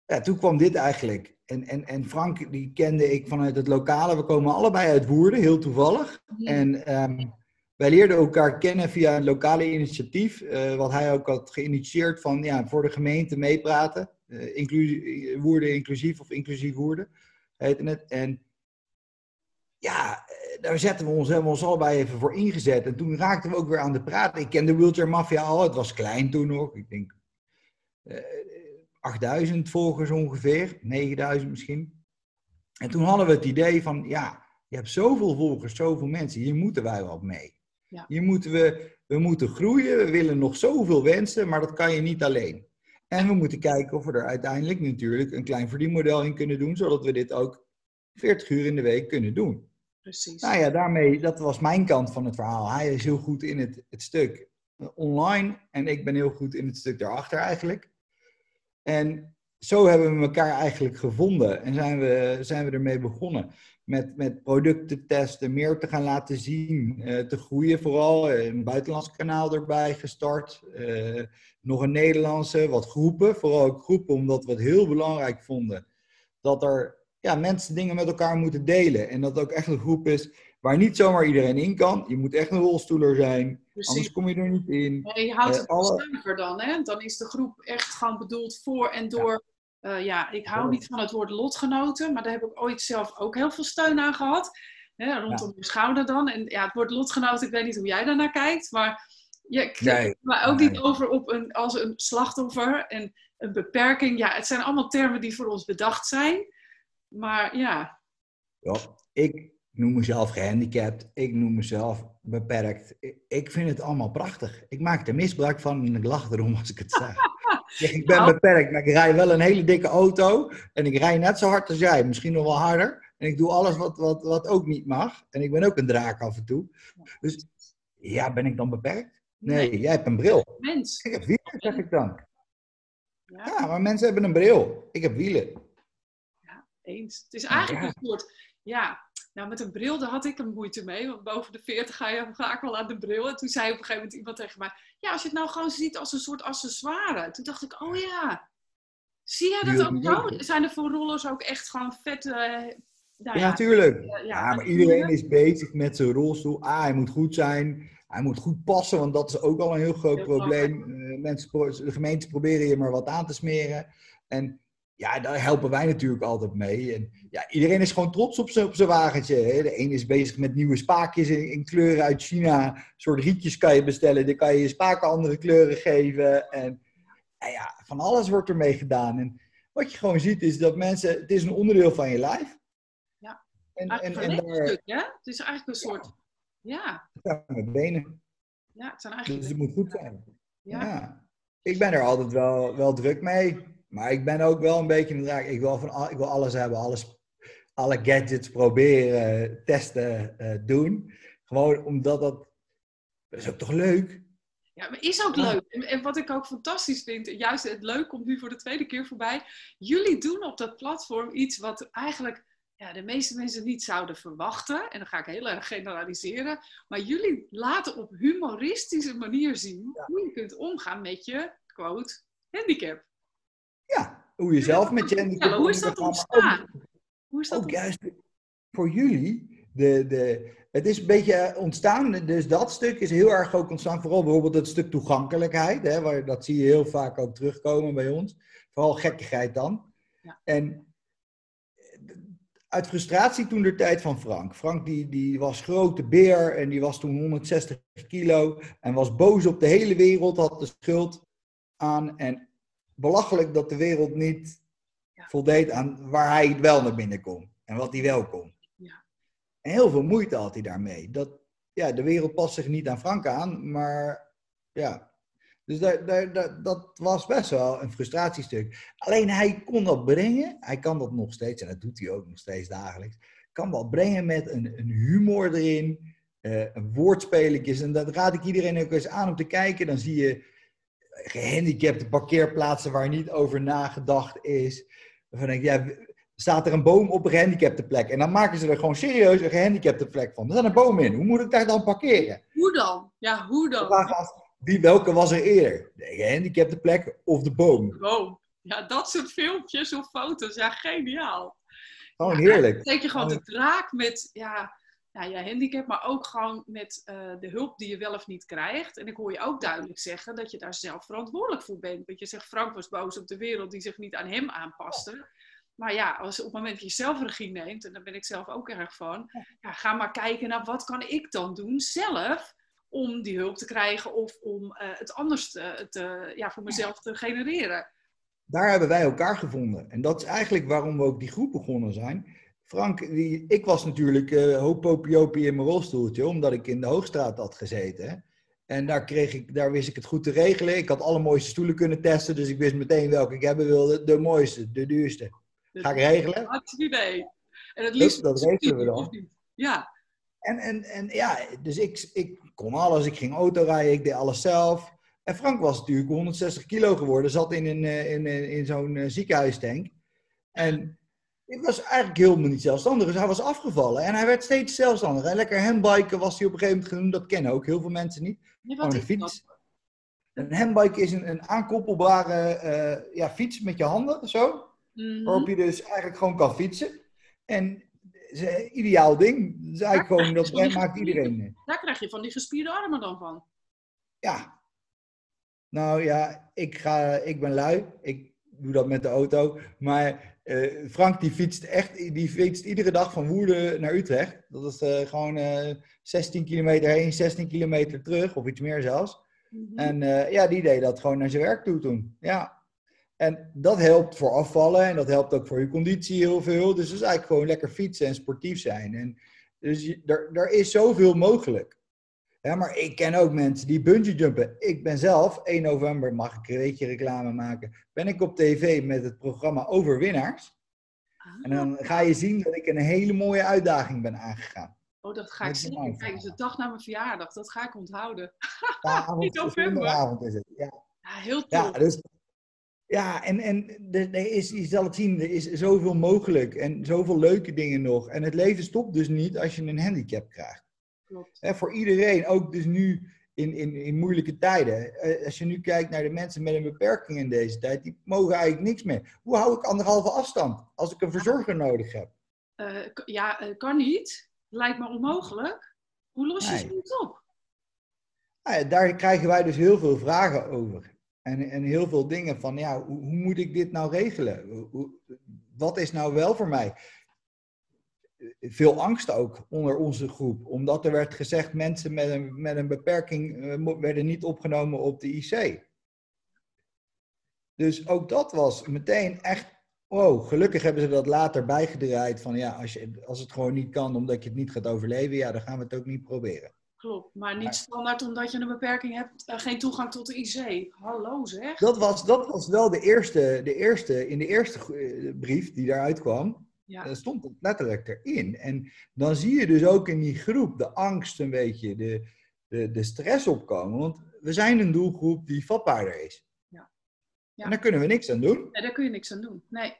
[0.06, 1.36] ja, toen kwam dit eigenlijk.
[1.46, 4.16] En, en, en Frank, die kende ik vanuit het lokale.
[4.16, 6.22] We komen allebei uit Woerden, heel toevallig.
[6.44, 7.32] En um,
[7.76, 10.40] wij leerden elkaar kennen via een lokale initiatief.
[10.40, 14.10] Uh, wat hij ook had geïnitieerd van ja, voor de gemeente meepraten.
[14.26, 17.08] Uh, Woerden inclusief of inclusief Woerden
[17.56, 18.04] heette het.
[18.08, 18.42] En
[19.78, 22.86] ja, eh, daar zetten we ons, hebben we ons allebei even voor ingezet.
[22.86, 24.40] En toen raakten we ook weer aan de praten.
[24.40, 26.74] Ik kende Wheelchair Mafia al, het was klein toen nog.
[26.74, 27.14] Ik denk,
[29.04, 32.04] 8000 volgers ongeveer, 9000 misschien.
[32.80, 36.54] En toen hadden we het idee van, ja, je hebt zoveel volgers, zoveel mensen, hier
[36.54, 37.56] moeten wij wat mee.
[37.86, 38.04] Ja.
[38.08, 42.00] Hier moeten we, we moeten groeien, we willen nog zoveel wensen, maar dat kan je
[42.00, 42.66] niet alleen.
[43.08, 46.76] En we moeten kijken of we er uiteindelijk natuurlijk een klein verdienmodel in kunnen doen,
[46.76, 47.66] zodat we dit ook
[48.14, 49.68] 40 uur in de week kunnen doen.
[50.02, 50.42] Precies.
[50.42, 52.70] Nou ja, daarmee, dat was mijn kant van het verhaal.
[52.70, 54.48] Hij is heel goed in het, het stuk
[54.94, 57.92] online en ik ben heel goed in het stuk daarachter eigenlijk.
[58.84, 63.50] En zo hebben we elkaar eigenlijk gevonden en zijn we, zijn we ermee begonnen.
[63.84, 68.32] Met, met producten testen, meer te gaan laten zien, uh, te groeien vooral.
[68.32, 70.62] Een buitenlands kanaal erbij gestart.
[70.74, 71.22] Uh,
[71.60, 73.34] nog een Nederlandse, wat groepen.
[73.36, 75.86] Vooral ook groepen, omdat we het heel belangrijk vonden.
[76.40, 79.08] Dat er ja, mensen dingen met elkaar moeten delen.
[79.08, 82.04] En dat het ook echt een groep is waar niet zomaar iedereen in kan.
[82.08, 83.64] Je moet echt een rolstoeler zijn.
[83.74, 85.00] Anders kom je er niet in.
[85.14, 86.34] Nee, je houdt het uh, alle...
[86.36, 86.82] dan, hè?
[86.82, 89.44] Dan is de groep echt gewoon bedoeld voor en door
[89.84, 93.18] Eh, ja, ik hou niet van het woord lotgenoten, maar daar heb ik ooit zelf
[93.18, 94.58] ook heel veel steun aan gehad.
[94.96, 96.28] Hè, rondom je schouder dan.
[96.28, 99.08] En ja, het woord lotgenoot, ik weet niet hoe jij daarnaar kijkt, maar
[99.48, 100.68] je Nee, maar ook nee.
[100.68, 104.18] niet over op een, als een slachtoffer en een beperking.
[104.18, 106.46] Ja, het zijn allemaal termen die voor ons bedacht zijn.
[107.18, 108.00] Maar ja,
[108.58, 108.76] Ja,
[109.12, 112.94] ik noem mezelf gehandicapt, ik noem mezelf beperkt.
[113.28, 114.64] Ik- vind het allemaal prachtig.
[114.68, 117.16] Ik maak er misbruik van en ik lach erom als ik het zeg.
[117.92, 118.32] Ik ben Nou.
[118.32, 121.68] beperkt, maar ik rij wel een hele dikke auto en ik rij net zo hard
[121.68, 123.12] als jij, misschien nog wel harder.
[123.18, 125.24] En ik doe alles wat, wat, wat ook niet mag.
[125.30, 126.66] En ik ben ook een draak af en toe.
[127.20, 127.46] Dus
[127.94, 129.22] ja, ben ik dan beperkt?
[129.38, 130.44] Nee, jij hebt een bril.
[130.58, 131.02] mens.
[131.02, 132.20] Ik heb wielen, zeg ik dan.
[133.26, 134.88] Ja, Ja, maar mensen hebben een bril.
[134.92, 135.62] Ik heb wielen.
[136.84, 137.22] Eens.
[137.24, 137.88] Het is eigenlijk Ja.
[137.88, 139.00] een soort, ja,
[139.32, 142.08] nou met een bril daar had ik een moeite mee, want boven de 40 ga
[142.08, 143.28] je vaak wel aan de bril.
[143.28, 144.70] En toen zei op een gegeven moment iemand tegen mij,
[145.00, 147.30] ja, als je het nou gewoon ziet als een soort accessoire.
[147.30, 148.48] Toen dacht ik, oh ja,
[149.22, 150.28] zie jij dat ook zo?
[150.38, 152.74] Zijn er voor rollers ook echt gewoon vet, eh, nou
[153.16, 154.04] Ja, ja, tuurlijk.
[154.04, 156.62] ja, Ja, maar iedereen is bezig met zijn rolstoel.
[156.62, 157.90] Ah, hij moet goed zijn.
[158.06, 160.82] Hij moet goed passen, want dat is ook al een heel groot Heel probleem.
[160.82, 161.50] Eh, mensen,
[161.84, 163.86] de gemeentes proberen je maar wat aan te smeren.
[164.28, 164.60] En
[164.96, 166.94] ja, daar helpen wij natuurlijk altijd mee.
[166.94, 169.34] En ja, iedereen is gewoon trots op zijn, op zijn wagentje.
[169.34, 169.62] Hè.
[169.62, 172.76] De een is bezig met nieuwe spaakjes in, in kleuren uit China.
[172.76, 174.26] Een soort rietjes kan je bestellen.
[174.26, 176.50] Dan kan je je spaken andere kleuren geven.
[176.50, 176.82] En
[177.38, 179.18] nou ja, van alles wordt ermee gedaan.
[179.18, 179.40] En
[179.72, 181.10] wat je gewoon ziet is dat mensen...
[181.20, 182.58] Het is een onderdeel van je lijf.
[183.18, 183.44] Ja.
[183.74, 184.96] En, en, en daar legstuk, hè?
[184.96, 186.12] Het is eigenlijk een soort,
[186.60, 188.22] ja, staan mijn benen.
[188.72, 190.24] ja, het zijn Dus eigenlijk, het moet goed zijn.
[190.62, 190.82] ja.
[190.84, 191.22] Ja.
[191.62, 193.73] Ik ben er altijd wel, wel druk mee.
[193.94, 195.46] Maar ik ben ook wel een beetje een draak.
[195.46, 196.78] Ik wil, van, al- ik wil alles hebben.
[196.78, 197.18] Alles,
[197.74, 201.12] alle gadgets proberen, testen, eh, doen.
[201.44, 202.48] Gewoon omdat dat...
[203.28, 204.22] Dat is ook toch leuk?
[204.72, 205.64] Ja, maar is ook leuk.
[205.68, 208.86] En, en wat ik ook fantastisch vind, juist het leuk komt nu voor de tweede
[208.86, 209.42] keer voorbij.
[209.78, 212.44] Jullie doen op dat platform iets wat eigenlijk
[212.76, 214.90] ja, de meeste mensen niet zouden verwachten.
[214.90, 216.58] En dan ga ik heel erg generaliseren.
[216.88, 223.04] Maar jullie laten op humoristische manier zien hoe je kunt omgaan met je, quote, handicap.
[223.94, 226.66] Ja, hoe je zelf met je handicap Ja, hoe is dat maar ook- ontstaan?
[227.28, 227.98] Hoe is dat ook juist
[228.72, 233.54] voor jullie, de, de, het is een beetje ontstaan, dus dat stuk is heel erg
[233.54, 237.34] ook ontstaan, vooral bijvoorbeeld het stuk toegankelijkheid, hè, waar, dat zie je heel vaak ook
[237.34, 238.36] terugkomen bij ons,
[238.72, 239.92] vooral gekkigheid dan.
[240.22, 240.40] Ja.
[240.44, 240.86] En
[242.68, 244.54] uit frustratie toen de tijd van Frank.
[244.54, 247.78] Frank die, die was grote beer en die was toen 160
[248.08, 251.26] kilo en was boos op de hele wereld, had de schuld
[251.76, 252.48] aan en
[252.94, 254.62] belachelijk dat de wereld niet
[255.14, 255.26] Ja.
[255.28, 258.54] voldeed aan waar hij wel naar binnen kon en wat hij wel kon.
[258.76, 259.04] Ja.
[259.60, 261.10] En heel veel moeite had hij daarmee.
[261.10, 261.28] Dat,
[261.72, 264.22] ja, de wereld past zich niet aan Frank aan, maar
[264.72, 265.10] ja.
[265.64, 268.92] Dus daar, daar, daar- dat was best wel een frustratiestuk.
[268.96, 272.26] Alleen hij kon dat brengen, hij kan dat nog steeds, en dat doet hij ook
[272.26, 273.16] nog steeds dagelijks,
[273.52, 277.80] kan dat brengen met een, een humor erin, eh een woordspelletjes.
[277.80, 279.86] En dat raad ik iedereen ook eens aan om te kijken.
[279.86, 280.44] Dan zie je
[281.14, 284.84] gehandicapte parkeerplaatsen waar niet over nagedacht is.
[285.28, 286.04] Waarvan denk ik, ja,
[286.36, 288.08] staat er een boom op een gehandicapte plek.
[288.08, 290.46] En dan maken ze er gewoon serieus een gehandicapte plek van.
[290.46, 291.14] Er staat een boom in.
[291.14, 292.42] Hoe moet ik daar dan parkeren?
[292.52, 293.12] Hoe dan?
[293.18, 294.28] Ja, hoe De dan?
[294.58, 295.92] wie, welke was er eerder?
[295.94, 297.98] De gehandicapte plek of de boom?
[297.98, 298.40] Boom.
[298.60, 300.54] Ja, dat soort filmpjes of foto's.
[300.54, 301.56] Ja, geniaal.
[302.16, 302.80] Gewoon Ja, heerlijk.
[302.80, 304.72] Steek je gewoon de draak met ja,
[305.14, 308.44] ja, je handicap, maar ook gewoon met eh, de hulp die je wel of niet
[308.44, 308.98] krijgt.
[308.98, 312.06] En ik hoor je ook duidelijk zeggen dat je daar zelf verantwoordelijk voor bent.
[312.06, 315.28] Want je zegt, Frank was boos op de wereld die zich niet aan hem aanpaste.
[315.74, 318.24] Maar ja, als op het moment dat je zelf regie neemt, en daar ben ik
[318.24, 322.54] zelf ook erg van, ja, ga maar kijken naar wat kan ik dan doen zelf
[322.88, 327.00] om die hulp te krijgen of om eh, het anders te, te- ja, voor mezelf
[327.00, 327.92] te genereren.
[328.44, 329.90] Daar hebben wij elkaar gevonden.
[329.90, 332.42] En dat is eigenlijk waarom we ook die groep begonnen zijn.
[332.74, 337.38] Frank, die, ik was natuurlijk eh hoopopiopi in mijn rolstoeltje, omdat ik in de Hoogstraat
[337.38, 338.24] had gezeten.
[338.66, 340.76] En daar, kreeg ik, daar wist ik het goed te regelen.
[340.76, 344.04] Ik had alle mooiste stoelen kunnen testen, dus ik wist meteen welke ik hebben wilde.
[344.04, 345.30] De mooiste, de duurste.
[345.72, 346.44] Ga ik regelen.
[346.44, 347.26] Hartstikke idee.
[347.74, 349.28] En het liefst dat regelen we dan.
[349.54, 349.88] Ja,
[350.38, 353.06] En, en, en ja, dus ik, ik kon alles.
[353.06, 354.92] Ik ging autorijden, ik deed alles zelf.
[355.24, 358.96] En Frank was natuurlijk 160 kilo geworden, zat in, een, eh, in, in, in zo'n
[358.96, 359.88] eh, ziekenhuistank.
[360.52, 360.98] En
[361.46, 364.02] ik was eigenlijk helemaal niet zelfstandig, dus hij was afgevallen.
[364.02, 365.30] En hij werd steeds zelfstandiger.
[365.30, 367.90] En lekker handbiken was hij op een gegeven moment genoemd, dat kennen ook heel veel
[367.90, 368.38] mensen niet.
[368.62, 369.30] nee, wat een is dat?
[369.30, 369.44] fiets.
[370.32, 374.68] Een handbike is een, een aankoppelbare eh, ja, fiets met je handen, zo.
[374.92, 375.24] Mhm.
[375.24, 377.00] Waarop je dus eigenlijk gewoon kan fietsen.
[377.44, 377.82] En
[378.28, 379.64] is een ideaal ding.
[379.64, 381.40] Dat is eigenlijk gewoon, dat maakt iedereen.
[381.40, 383.44] eh, Daar krijg je van die gespierde armen dan van.
[384.18, 384.58] Ja.
[385.68, 387.84] Nou ja, ik, ga, ik ben lui.
[388.02, 389.58] Ik doe dat met de auto.
[389.78, 394.42] Maar eh, Frank die fietst echt, die fietst iedere dag van Woerden naar Utrecht.
[394.48, 395.38] Dat is eh, gewoon
[396.02, 399.20] 16 kilometer heen, 16 kilometer terug, of iets meer zelfs.
[399.50, 399.78] Mhm.
[399.78, 402.16] En ja, die deed dat gewoon naar zijn werk toe toen.
[402.20, 402.62] Ja.
[403.16, 406.74] En dat helpt voor afvallen en dat helpt ook voor je conditie heel veel.
[406.74, 408.94] Dus het is eigenlijk gewoon lekker fietsen en sportief zijn.
[408.94, 409.18] En
[409.58, 411.76] dus je, er, er is zoveel mogelijk.
[412.46, 414.56] Ja, maar ik ken ook mensen die bungee jumpen.
[414.58, 417.74] Ik ben zelf, 1 november mag ik een beetje reclame maken.
[417.92, 420.56] Ben ik op tv met het programma Overwinnaars.
[421.42, 424.76] En dan ga je zien dat ik een hele mooie uitdaging ben aangegaan.
[425.00, 425.96] Oh, dat ga ik zien.
[425.96, 427.32] Kijk, de dag na mijn verjaardag.
[427.32, 428.32] Dat ga ik onthouden.
[428.80, 430.26] Avond, november.
[430.26, 430.44] is het.
[430.56, 431.48] Ja, Ja, heel tof.
[431.48, 432.02] ja, dus,
[432.86, 436.54] ja en, en er, er is, je zal het zien, er is zoveel mogelijk.
[436.54, 438.08] En zoveel leuke dingen nog.
[438.08, 440.64] En het leven stopt dus niet als je een handicap krijgt.
[441.14, 441.40] Klopt.
[441.40, 444.94] Hè, voor iedereen, ook dus nu in, in, in moeilijke tijden.
[444.94, 448.00] Eh, als je nu kijkt naar de mensen met een beperking in deze tijd, die
[448.04, 449.18] mogen eigenlijk niks meer.
[449.22, 452.10] Hoe hou ik anderhalve afstand als ik een verzorger nodig heb?
[452.54, 454.30] Eh, ja, eh, kan niet.
[454.48, 455.76] Lijkt me onmogelijk.
[456.12, 457.00] Hoe los je Nee.
[457.00, 457.22] op?
[458.42, 460.92] Nou ja, daar krijgen wij dus heel veel vragen over.
[461.22, 464.66] En, en heel veel dingen van, ja, hoe, hoe moet ik dit nou regelen?
[464.70, 464.92] Hoe-
[465.56, 466.74] wat is nou wel voor mij?
[468.40, 470.46] Veel angst ook onder onze groep.
[470.46, 475.00] Omdat er werd gezegd, mensen met een, met een beperking mo- werden niet opgenomen op
[475.00, 475.62] de IC.
[477.54, 479.46] Dus ook dat was meteen echt,
[479.86, 482.20] wow, gelukkig hebben ze dat later bijgedraaid.
[482.20, 485.16] Van ja, als, je, als het gewoon niet kan omdat je het niet gaat overleven,
[485.16, 486.52] ja, dan gaan we het ook niet proberen.
[486.76, 487.14] Klopt.
[487.14, 490.74] Maar niet standaard omdat je een beperking hebt, eh, geen toegang tot de IC.
[490.74, 491.58] Hallo zeg.
[491.58, 495.66] Dat was, dat was wel de eerste, de eerste, in de eerste eh, brief die
[495.66, 496.94] daaruit kwam, Ja.
[496.94, 498.36] stond het letterlijk erin.
[498.36, 502.08] En dan zie je dus ook in die groep de angst een beetje, de,
[502.48, 503.78] de, de stress opkomen.
[503.78, 506.24] Want we zijn een doelgroep die vatbaarder is.
[506.48, 506.70] Ja.
[507.34, 507.44] Ja.
[507.44, 508.48] En daar kunnen we niks aan doen.
[508.52, 509.42] Nee, daar kun je niks aan doen.
[509.48, 509.76] Nee.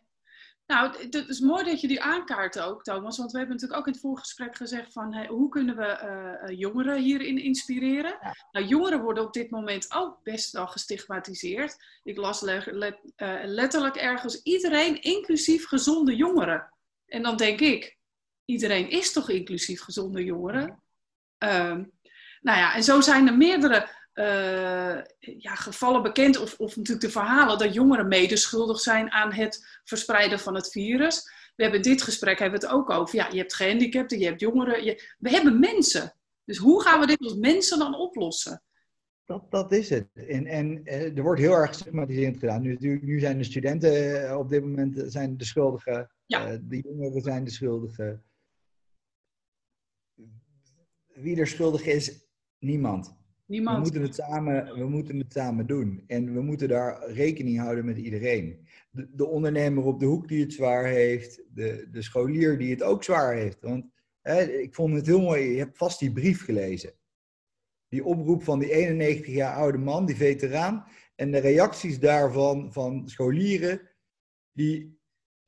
[0.66, 3.18] Nou, het- is mooi dat je die aankaart ook, Thomas.
[3.18, 5.14] Want we hebben natuurlijk ook in het voorgesprek gezegd van...
[5.14, 8.18] hey, hoe kunnen we eh, eh, jongeren hierin inspireren?
[8.52, 11.76] Nou, jongeren worden op dit moment ook best wel gestigmatiseerd.
[12.02, 16.72] Ik las le- le- eh, letterlijk ergens iedereen, inclusief gezonde jongeren.
[17.14, 17.96] En dan denk ik,
[18.44, 20.82] iedereen is toch inclusief gezonde jongeren?
[21.38, 21.84] Ehm,
[22.40, 27.12] nou ja, en zo zijn er meerdere eh, ja, gevallen bekend, of, of natuurlijk de
[27.12, 31.30] verhalen dat jongeren medeschuldig zijn aan het verspreiden van het virus.
[31.56, 33.16] We hebben dit gesprek hebben het ook over.
[33.16, 34.96] Ja, je hebt gehandicapten, je hebt jongeren.
[35.18, 36.14] We hebben mensen.
[36.44, 38.62] Dus hoe gaan we dit als mensen dan oplossen?
[39.24, 40.08] Dat, dat is het.
[40.14, 42.62] En, en eh, er wordt heel erg stigmatiserend gedaan.
[42.62, 46.13] Nu, nu, zijn de studenten eh, op dit moment zijn de schuldigen.
[46.26, 46.50] Ja.
[46.50, 48.24] Eh, de jongeren zijn de schuldigen.
[51.06, 52.26] Wie er schuldig is,
[52.58, 53.08] niemand.
[53.08, 53.82] We Niemand.
[53.82, 56.04] moeten, het samen, we moeten het samen doen.
[56.06, 58.66] En we moeten daar rekening houden met iedereen.
[58.90, 61.42] De, de ondernemer op de hoek die het zwaar heeft.
[61.48, 63.60] De, de scholier die het ook zwaar heeft.
[63.60, 63.86] Want
[64.20, 65.42] hè, ik vond het heel mooi.
[65.50, 66.92] Je hebt vast die brief gelezen.
[67.88, 70.84] Die oproep van die 91 jaar oude man, die veteraan.
[71.14, 73.80] En de reacties daarvan van scholieren.
[74.52, 74.98] Die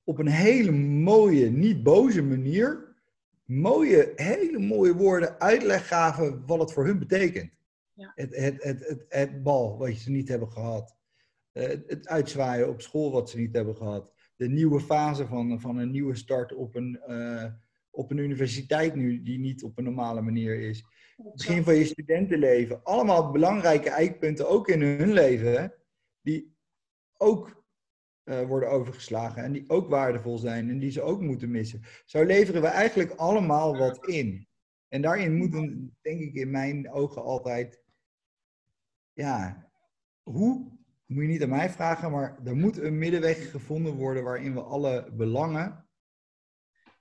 [0.07, 2.95] op een hele mooie, niet boze manier.
[3.45, 7.51] Mooie, hele mooie woorden uitleg gaven wat het voor hun betekent.
[7.93, 8.13] Ja.
[8.15, 10.97] Het, het, het, het, bal wat ze niet hebben gehad.
[11.53, 14.13] Eh, Het, uitzwaaien op school wat ze niet hebben gehad.
[14.37, 17.53] De nieuwe fase van, van een nieuwe start op een, eh,
[17.91, 20.85] op een universiteit nu, die niet op een normale manier is.
[21.17, 22.83] Het begin van je studentenleven.
[22.83, 25.75] Allemaal belangrijke eikpunten, ook in hun leven,
[26.21, 26.57] die
[27.17, 27.66] ook
[28.27, 31.83] eh, worden overgeslagen en die ook waardevol zijn en die ze ook moeten missen.
[32.05, 34.49] Zo leveren we eigenlijk allemaal wat in.
[34.89, 37.83] En daarin moeten, denk ik in mijn ogen altijd,
[39.13, 39.69] ja,
[40.23, 44.55] hoe, moet je niet aan mij vragen, maar er moet een middenweg gevonden worden waarin
[44.55, 45.86] we alle belangen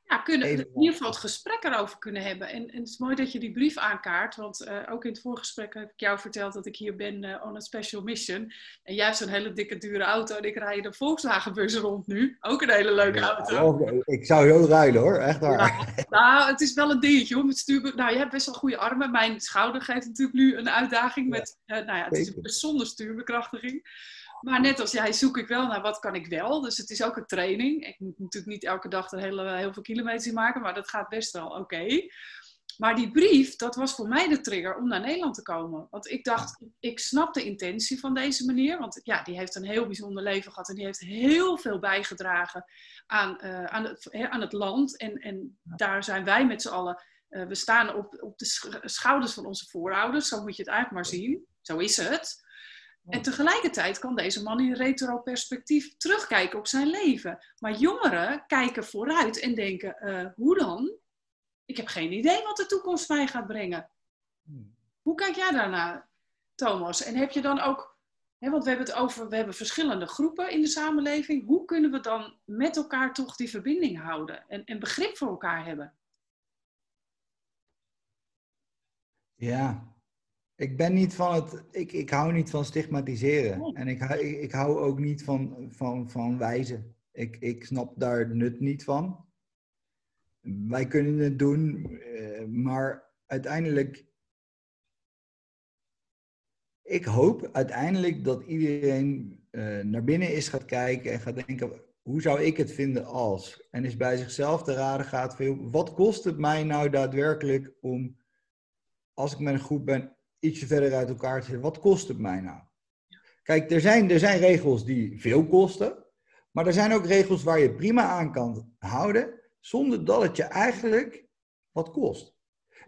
[0.07, 2.47] Ja, kunnen, in ieder geval het gesprek erover kunnen hebben.
[2.47, 4.35] En, en het is mooi dat je die brief aankaart.
[4.35, 7.45] Want eh, ook in het voorgesprek heb ik jou verteld dat ik hier ben eh,
[7.45, 8.51] on a special mission.
[8.83, 10.35] En jij hebt zo'n hele dikke, dure auto.
[10.35, 12.37] En ik rij de Volkswagenbus rond nu.
[12.39, 14.01] Ook een hele leuke auto.
[14.05, 16.05] Ik zou zo ruilen hoor, echt waar.
[16.09, 17.45] Nou, het is wel een dingetje hoor.
[17.45, 17.93] Met stuur...
[17.95, 19.11] Nou, je hebt best wel goede armen.
[19.11, 21.29] Mijn schouder geeft natuurlijk nu een uitdaging.
[21.29, 22.49] Met, eh, nou ja, het is zeker.
[22.49, 23.83] zonder stuurbekrachtiging.
[24.45, 26.61] Maar net als jij zoek ik wel naar wat kan ik wel.
[26.61, 27.85] Dus het is ook een training.
[27.85, 30.61] Ik moet natuurlijk niet elke dag er hele, heel veel kilometers in maken.
[30.61, 31.85] Maar dat gaat best wel oké.
[32.77, 35.87] Maar die brief, dat was voor mij de trigger om naar Nederland te komen.
[35.89, 38.77] Want ik dacht, ik snap de intentie van deze meneer.
[38.79, 40.69] Want ja, die heeft een heel bijzonder leven gehad.
[40.69, 42.65] En die heeft heel veel bijgedragen
[43.05, 44.97] aan, eh, aan, het, aan het land.
[44.97, 47.03] En, en daar zijn wij met z'n allen.
[47.29, 50.27] eh, we staan op, op de sch- schouders van onze voorouders.
[50.27, 51.45] Zo moet je het eigenlijk maar zien.
[51.61, 52.44] Zo is het.
[53.09, 57.45] En tegelijkertijd kan deze man in retro-perspectief terugkijken op zijn leven.
[57.59, 60.91] Maar jongeren kijken vooruit en denken: uh, hoe dan?
[61.65, 63.89] Ik heb geen idee wat de toekomst mij gaat brengen.
[64.43, 64.75] Hmm.
[65.01, 66.09] Hoe kijk jij daarnaar,
[66.55, 67.03] Thomas?
[67.03, 67.97] En heb je dan ook,
[68.37, 71.45] hè, want we hebben het over, we hebben verschillende groepen in de samenleving.
[71.45, 75.65] Hoe kunnen we dan met elkaar toch die verbinding houden en, en begrip voor elkaar
[75.65, 75.93] hebben?
[79.35, 79.94] Ja,
[80.55, 81.63] ik ben niet van het.
[81.71, 83.73] Ik, ik hou niet van stigmatiseren.
[83.73, 86.95] En ik, ik, ik hou ook niet van, van, van wijzen.
[87.11, 89.25] Ik, ik snap daar nut niet van.
[90.67, 94.05] Wij kunnen het doen, eh, maar uiteindelijk.
[96.83, 102.21] Ik hoop uiteindelijk dat iedereen uh, naar binnen is gaat kijken en gaat denken: hoe
[102.21, 103.67] zou ik het vinden als?
[103.71, 108.17] En is bij zichzelf te raden gaat: wat kost het mij nou daadwerkelijk om,
[109.13, 110.14] als ik met een groep ben,
[110.45, 111.63] ietsje verder uit elkaar te zetten.
[111.63, 112.59] Wat kost het mij nou?
[113.43, 116.05] Kijk, er zijn, er zijn regels die veel kosten.
[116.51, 119.41] Maar er zijn ook regels waar je prima aan kan houden.
[119.59, 121.25] Zonder dat het je eigenlijk
[121.71, 122.35] wat kost.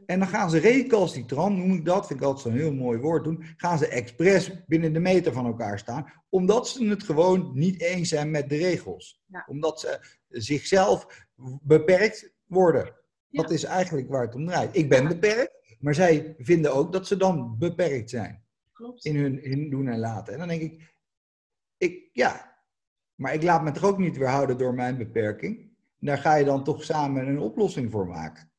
[0.06, 3.24] En dan gaan ze recalcitrant, noem ik dat, vind ik altijd zo'n heel mooi woord
[3.24, 3.43] doen.
[3.58, 6.13] Gaan ze expres binnen de meter van elkaar staan.
[6.30, 9.22] Omdat ze het gewoon niet eens zijn met de regels.
[9.46, 11.26] Omdat ze zichzelf
[11.62, 12.96] beperkt worden.
[13.30, 14.76] Dat is eigenlijk waar het om draait.
[14.76, 15.66] Ik ben beperkt.
[15.80, 18.44] Maar zij vinden ook dat ze dan beperkt zijn.
[18.74, 19.06] Klopt.
[19.06, 20.34] In hun in doen en laten.
[20.34, 20.96] En dan denk ik,
[21.78, 22.56] ik, ja,
[23.16, 25.76] maar ik laat me toch ook niet weerhouden door mijn beperking.
[26.00, 28.52] Daar ga je dan toch samen een oplossing voor maken.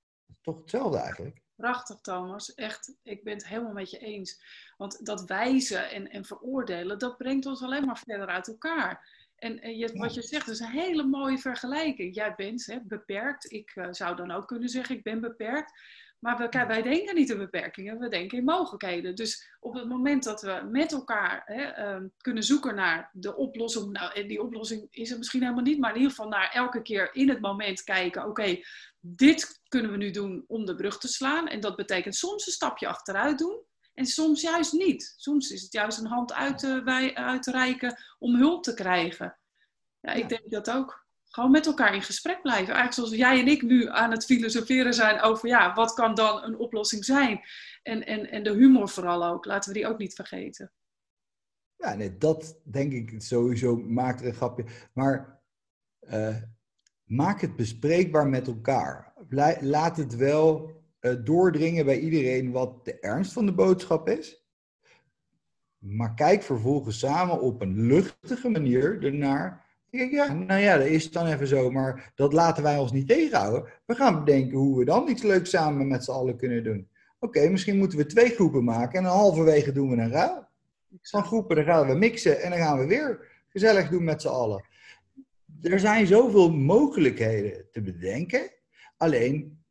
[0.43, 1.43] Toch hetzelfde eigenlijk.
[1.57, 2.55] Prachtig, Thomas.
[2.55, 4.43] Echt, ik ben het helemaal met je eens.
[4.77, 9.17] Want dat wijzen en, en veroordelen, dat brengt ons alleen maar verder uit elkaar.
[9.37, 12.15] En, en je, wat je zegt is een hele mooie vergelijking.
[12.15, 13.53] Jij bent hè, beperkt.
[13.53, 15.73] Ik uh, zou dan ook kunnen zeggen, ik ben beperkt.
[16.19, 19.15] Maar we, wij denken niet in beperkingen, we denken in mogelijkheden.
[19.15, 23.93] Dus op het moment dat we met elkaar hè, ehm, kunnen zoeken naar de oplossing,
[23.93, 26.83] nou, en die oplossing is er misschien helemaal niet, maar in ieder geval naar elke
[26.83, 28.61] keer in het moment kijken, oké,
[29.01, 31.49] dit kunnen we nu doen om de brug te slaan.
[31.49, 33.67] En dat betekent soms een stapje achteruit doen.
[33.95, 35.15] En soms juist niet.
[35.17, 39.39] Soms is het juist een hand uit te, wij, uitreiken om hulp te krijgen.
[40.01, 42.75] Ja, ik denk dat ook gewoon met elkaar in gesprek blijven.
[42.75, 46.43] Eigenlijk zoals jij en ik nu aan het filosoferen zijn over, ja, wat kan dan
[46.43, 47.41] een oplossing zijn?
[47.83, 50.73] En, en, en de humor vooral ook, laten we die ook niet vergeten.
[51.77, 54.65] Ja, nee, dat denk ik sowieso, maakt een grapje.
[54.93, 55.41] Maar
[56.01, 56.37] uh,
[57.05, 59.13] maak het bespreekbaar met elkaar.
[59.61, 64.47] Laat het wel uh, doordringen bij iedereen wat de ernst van de boodschap is.
[65.79, 71.27] Maar kijk vervolgens samen op een luchtige manier ernaar ja, nou ja, dat is dan
[71.27, 73.73] even zo, maar dat laten wij ons niet tegenhouden.
[73.85, 76.89] We gaan bedenken hoe we dan iets leuks samen met z'n allen kunnen doen.
[77.19, 80.47] Oké, misschien moeten we twee groepen maken en dan halverwege doen we een ruil.
[81.03, 84.29] Van groepen, dan gaan we mixen en dan gaan we weer gezellig doen met z'n
[84.29, 84.65] allen.
[85.63, 88.51] Er zijn zoveel mogelijkheden te bedenken.
[88.97, 89.63] Alleen,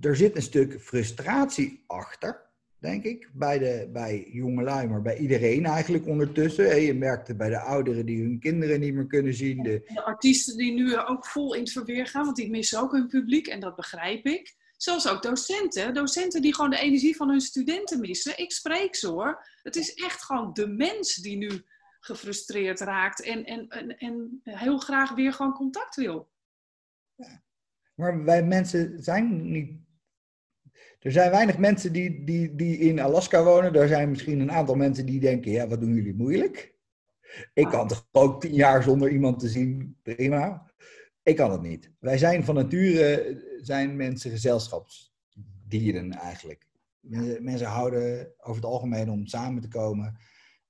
[0.00, 2.50] er zit een stuk frustratie achter
[2.82, 6.80] denk ik, bij, de, bij jongelui, maar bij iedereen eigenlijk ondertussen.
[6.80, 9.62] Je merkt het bij de ouderen die hun kinderen niet meer kunnen zien.
[9.62, 12.92] De, de artiesten die nu ook vol in het verweer gaan, want die missen ook
[12.92, 14.56] hun publiek en dat begrijp ik.
[14.76, 15.94] Zelfs ook docenten.
[15.94, 18.38] Docenten die gewoon de energie van hun studenten missen.
[18.38, 19.46] Ik spreek ze hoor.
[19.62, 21.64] Het is echt gewoon de mens die nu
[22.00, 26.30] gefrustreerd raakt en, en, en, en heel graag weer gewoon contact wil.
[27.14, 27.42] Ja.
[27.94, 29.80] Maar wij mensen zijn niet
[31.02, 33.74] er zijn weinig mensen die, die, die in Alaska wonen.
[33.74, 36.74] Er zijn misschien een aantal mensen die denken, ja, wat doen jullie moeilijk?
[37.54, 40.70] Ik kan toch ook tien jaar zonder iemand te zien, prima.
[41.22, 41.90] Ik kan het niet.
[41.98, 46.66] Wij zijn van nature, zijn mensen gezelschapsdieren eigenlijk.
[47.40, 50.18] Mensen houden over het algemeen om samen te komen.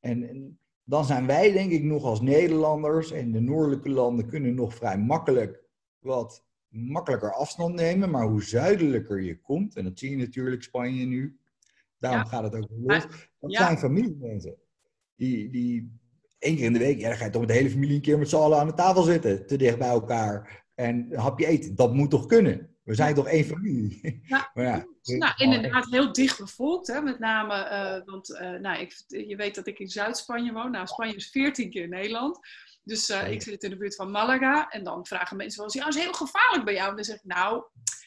[0.01, 4.55] En, en dan zijn wij denk ik nog als Nederlanders en de noordelijke landen kunnen
[4.55, 5.65] nog vrij makkelijk
[5.99, 11.05] wat makkelijker afstand nemen, maar hoe zuidelijker je komt, en dat zie je natuurlijk Spanje
[11.05, 11.39] nu,
[11.99, 13.07] daarom gaat het ook los,
[13.41, 14.57] dat zijn familiemensen.
[15.17, 16.01] Die, die
[16.39, 18.03] één keer in de week, ja, dan ga je toch met de hele familie een
[18.03, 21.47] keer met z'n allen aan de tafel zitten, te dicht bij elkaar, en een hapje
[21.47, 21.75] eten.
[21.75, 22.73] Dat moet toch kunnen?
[22.83, 24.01] We zijn toch één familie?
[24.27, 24.87] Ja, ja,
[25.19, 26.87] nou, inderdaad heel dicht bevolkt.
[26.87, 27.01] Hè?
[27.01, 30.71] Met name, uh, want uh, nou, ik, je weet dat ik in Zuid-Spanje woon.
[30.71, 32.39] Nou, Spanje is 14 keer Nederland.
[32.85, 34.69] Dus uh, ik zit in de buurt van Malaga.
[34.69, 36.89] En dan vragen mensen wel eens, ja, dat is heel gevaarlijk bij jou.
[36.89, 37.65] En dan zeg ik, nou,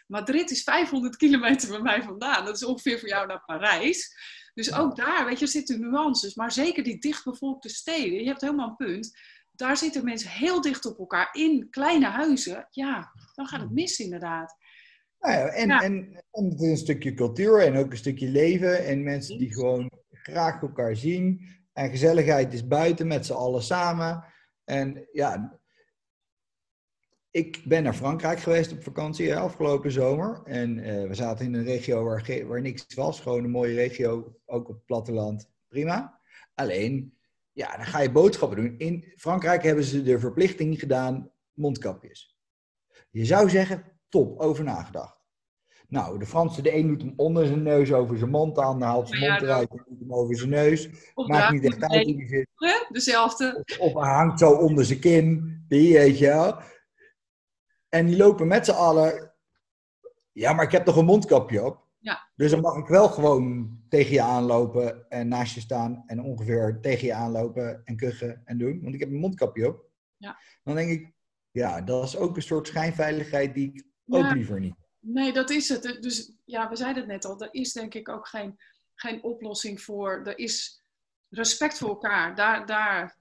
[0.07, 2.45] Madrid is 500 kilometer bij mij vandaan.
[2.45, 4.15] Dat is ongeveer voor jou naar Parijs.
[4.53, 6.35] Dus ook daar, weet je, zitten nuances.
[6.35, 9.17] Maar zeker die dichtbevolkte steden, je hebt helemaal een punt.
[9.51, 12.67] Daar zitten mensen heel dicht op elkaar in kleine huizen.
[12.69, 14.55] Ja, dan gaat het mis inderdaad.
[15.19, 18.85] Nou ja, en, En, en het is een stukje cultuur en ook een stukje leven.
[18.85, 21.41] En mensen die gewoon graag elkaar zien.
[21.73, 24.25] En gezelligheid is buiten met z'n allen samen.
[24.65, 25.59] En ja,
[27.31, 30.41] ik ben naar Frankrijk geweest op vakantie afgelopen zomer.
[30.43, 33.19] En uh, we zaten in een regio waar, waar niks was.
[33.19, 35.49] Gewoon een mooie regio, ook op het platteland.
[35.67, 36.19] Prima.
[36.53, 37.17] Alleen,
[37.51, 38.75] ja, dan ga je boodschappen doen.
[38.77, 42.37] In Frankrijk hebben ze de verplichting gedaan, mondkapjes.
[43.09, 45.14] Je zou zeggen, top, over nagedacht.
[45.87, 48.87] Nou, de Franse, de een doet hem onder zijn neus, over zijn mond aan, dan
[48.87, 50.89] haalt zijn mond eruit, dan doet hem over zijn neus.
[51.13, 52.47] Maakt niet echt uit hoe die zit.
[52.89, 53.63] Dezelfde.
[53.77, 56.59] Of, of hangt zo onder zijn kin, die weet je wel.
[57.89, 59.33] En die lopen met z'n allen.
[60.31, 61.83] Ja, maar ik heb toch een mondkapje op?
[61.99, 62.29] Ja.
[62.35, 66.77] Dus dan mag ik wel gewoon tegen je aanlopen en naast je staan en ongeveer
[66.81, 69.89] tegen je aanlopen en kuchen en doen, want ik heb een mondkapje op.
[70.17, 70.37] Ja.
[70.63, 71.13] Dan denk ik,
[71.51, 74.84] ja, dat is ook een soort schijnveiligheid die ik ook liever niet.
[75.07, 75.97] Nee, dat is het.
[76.01, 78.55] Dus ja, we zeiden het net al, er is denk ik ook geen,
[78.95, 80.21] geen oplossing voor.
[80.23, 80.83] Er is
[81.29, 82.35] respect voor elkaar.
[82.35, 83.17] Daar, daar,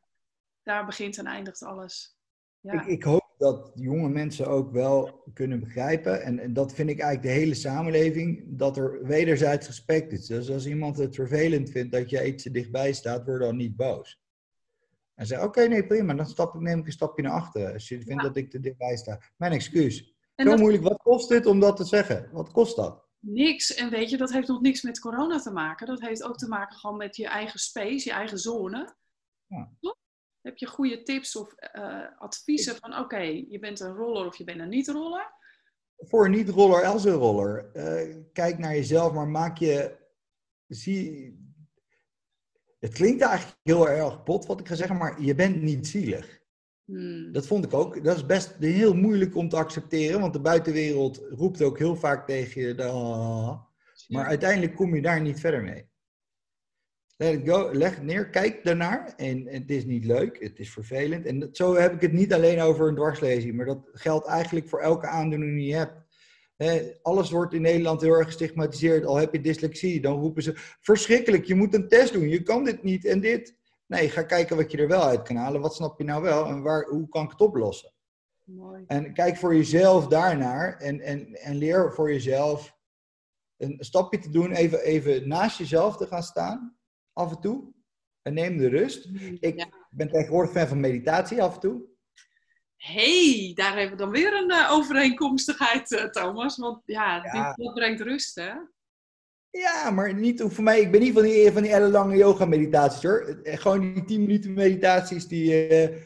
[0.62, 2.16] daar begint en eindigt alles.
[2.60, 2.72] Ja.
[2.72, 6.98] Ik, ik hoop dat jonge mensen ook wel kunnen begrijpen, en, en, dat vind ik
[7.00, 10.26] eigenlijk de hele samenleving, dat er wederzijds respect is.
[10.26, 13.76] Dus als iemand het vervelend vindt dat je iets te dichtbij staat, word dan niet
[13.76, 14.22] boos.
[15.14, 17.72] En zeg, oké, nee, prima, dan stap ik, neem ik een stapje naar achteren.
[17.72, 19.20] Als je vindt dat ik te dichtbij sta.
[19.36, 20.13] Mijn excuus.
[20.34, 20.60] En Zo dat...
[20.60, 22.28] moeilijk, wat kost dit om dat te zeggen?
[22.32, 23.04] Wat kost dat?
[23.18, 23.74] Niks.
[23.74, 25.86] En weet je, dat heeft nog niks met corona te maken.
[25.86, 28.96] Dat heeft ook te maken gewoon met je eigen space, je eigen zone.
[29.46, 29.70] Ja.
[30.40, 34.44] Heb je goede tips of uh, adviezen van oké, je bent een roller of je
[34.44, 35.32] bent een niet-roller?
[35.96, 37.70] Voor een niet-roller als een roller.
[37.74, 40.02] Uh, kijk naar jezelf, maar maak je.
[40.66, 41.42] Zie.
[42.80, 46.33] Het klinkt eigenlijk heel erg pot wat ik ga zeggen, maar je bent niet zielig.
[46.84, 47.32] Hmm.
[47.32, 48.04] Dat vond ik ook.
[48.04, 52.26] Dat is best heel moeilijk om te accepteren, want de buitenwereld roept ook heel vaak
[52.26, 52.74] tegen je.
[54.08, 55.92] maar uiteindelijk kom je daar niet verder mee.
[57.16, 59.14] Let it go, leg het neer, kijk daarnaar.
[59.16, 61.26] En, het is niet leuk, het is vervelend.
[61.26, 64.68] En dat, zo heb ik het niet alleen over een dwarslezing, maar dat geldt eigenlijk
[64.68, 66.02] voor elke aandoening die je hebt.
[67.02, 69.04] alles wordt in Nederland heel erg gestigmatiseerd.
[69.04, 72.64] Al heb je dyslexie, dan roepen ze: verschrikkelijk, je moet een test doen, je kan
[72.64, 73.56] dit niet en dit.
[73.86, 75.60] Nee, ga kijken wat je er wel uit kan halen.
[75.60, 77.92] Wat snap je nou wel en waar, hoe kan ik het oplossen?
[78.44, 78.84] Mooi.
[78.86, 82.76] En kijk voor jezelf daarnaar en, en, en leer voor jezelf
[83.56, 86.76] een stapje te doen, even, even naast jezelf te gaan staan
[87.12, 87.72] af en toe.
[88.22, 89.10] En neem de rust.
[89.10, 91.82] Mm, Ik ben tegenwoordig fan van meditatie af en toe.
[92.76, 96.56] hey, daar hebben we dan weer een uh, overeenkomstigheid, uh, Thomas.
[96.56, 97.52] Want ja, Ja.
[97.54, 98.52] Dit, dat brengt rust, hè?
[99.60, 100.80] Ja, maar niet voor mij.
[100.80, 103.20] Ik ben niet van die, van die ellenlange yoga meditaties hoor.
[103.42, 105.52] Eh, Gewoon die 10 minuten meditaties, die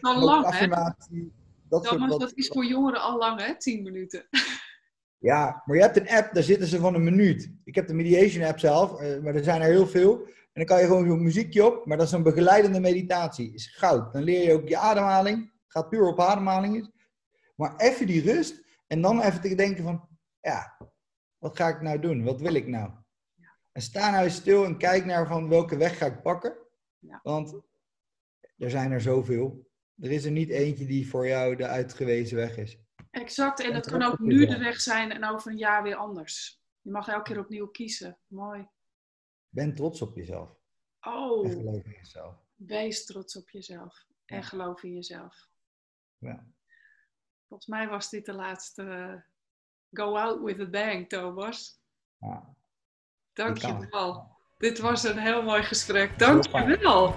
[0.00, 0.48] ook lang, hè?
[0.48, 1.32] affirmatie.
[1.68, 3.54] Dat soort wat- dat is voor jongeren al lang, hè?
[3.58, 4.26] 10 minuten.
[5.20, 7.50] Ja, maar je hebt een app, daar zitten ze van een minuut.
[7.64, 10.22] Ik heb de mediation app zelf, eh, maar er zijn er heel veel.
[10.26, 13.54] En dan kan je gewoon zo'n muziekje op, maar dat is een begeleidende meditatie.
[13.54, 14.12] Is goud.
[14.12, 15.52] Dan leer je ook je ademhaling.
[15.66, 16.92] Gaat puur op ademhaling.
[17.56, 18.62] Maar even die rust.
[18.86, 20.08] En dan even te denken van,
[20.40, 20.76] ja,
[21.38, 22.24] wat ga ik nou doen?
[22.24, 22.90] Wat wil ik nou?
[23.78, 26.56] En sta nou eens stil en kijk naar van welke weg ga ik pakken.
[26.98, 27.20] Ja.
[27.22, 27.52] Want
[28.56, 29.70] er zijn er zoveel.
[29.98, 32.78] Er is er niet eentje die voor jou de uitgewezen weg is.
[33.10, 33.60] Exact.
[33.60, 35.94] En En dat het kan ook nu de weg zijn en over een jaar weer
[35.94, 36.62] anders.
[36.80, 38.18] Je mag elke keer opnieuw kiezen.
[38.26, 38.68] Mooi.
[39.48, 40.50] Ben trots op jezelf.
[41.00, 42.36] En Oh, geloof in jezelf.
[42.54, 44.06] wees trots op jezelf.
[44.24, 44.42] En Ja.
[44.42, 45.48] geloof in jezelf.
[46.18, 46.46] Ja.
[47.48, 49.14] Volgens mij was dit de laatste eh,
[49.92, 51.80] Go Out with a Bang, Thomas.
[52.18, 52.56] Ja.
[53.38, 53.80] Dank kan.
[53.80, 54.26] je wel.
[54.58, 56.10] Dit was een heel mooi gesprek.
[56.16, 56.68] Heel Dank fijn.
[56.68, 57.14] je wel.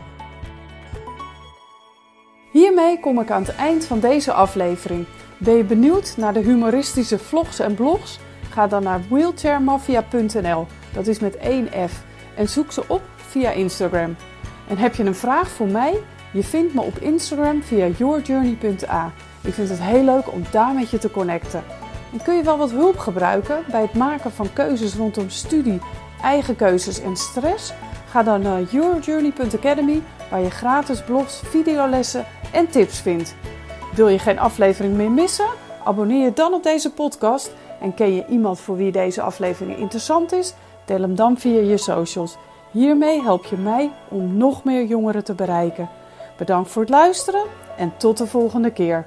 [2.51, 5.05] Hiermee kom ik aan het eind van deze aflevering.
[5.38, 8.19] Ben je benieuwd naar de humoristische vlogs en blogs?
[8.49, 10.67] Ga dan naar wheelchairmafia.nl.
[10.93, 12.03] Dat is met één F.
[12.36, 14.15] En zoek ze op via Instagram.
[14.67, 16.03] En heb je een vraag voor mij?
[16.34, 19.13] Je vindt me op Instagram via yourjourney.a.
[19.43, 21.63] Ik vind het heel leuk om daar met je te connecten.
[22.11, 25.80] En kun je wel wat hulp gebruiken bij het maken van keuzes rondom studie,
[26.22, 27.74] eigen keuzes en stress?
[28.09, 33.36] Ga dan naar yourjourney.academy waar je gratis blogs, videolessen en tips vindt.
[33.95, 35.49] Wil je geen aflevering meer missen?
[35.84, 37.51] Abonneer je dan op deze podcast.
[37.80, 40.53] En ken je iemand voor wie deze aflevering interessant is?
[40.86, 42.38] Deel hem dan via je socials.
[42.72, 45.89] Hiermee help je mij om nog meer jongeren te bereiken.
[46.38, 47.43] Bedankt voor het luisteren
[47.78, 49.05] en tot de volgende keer.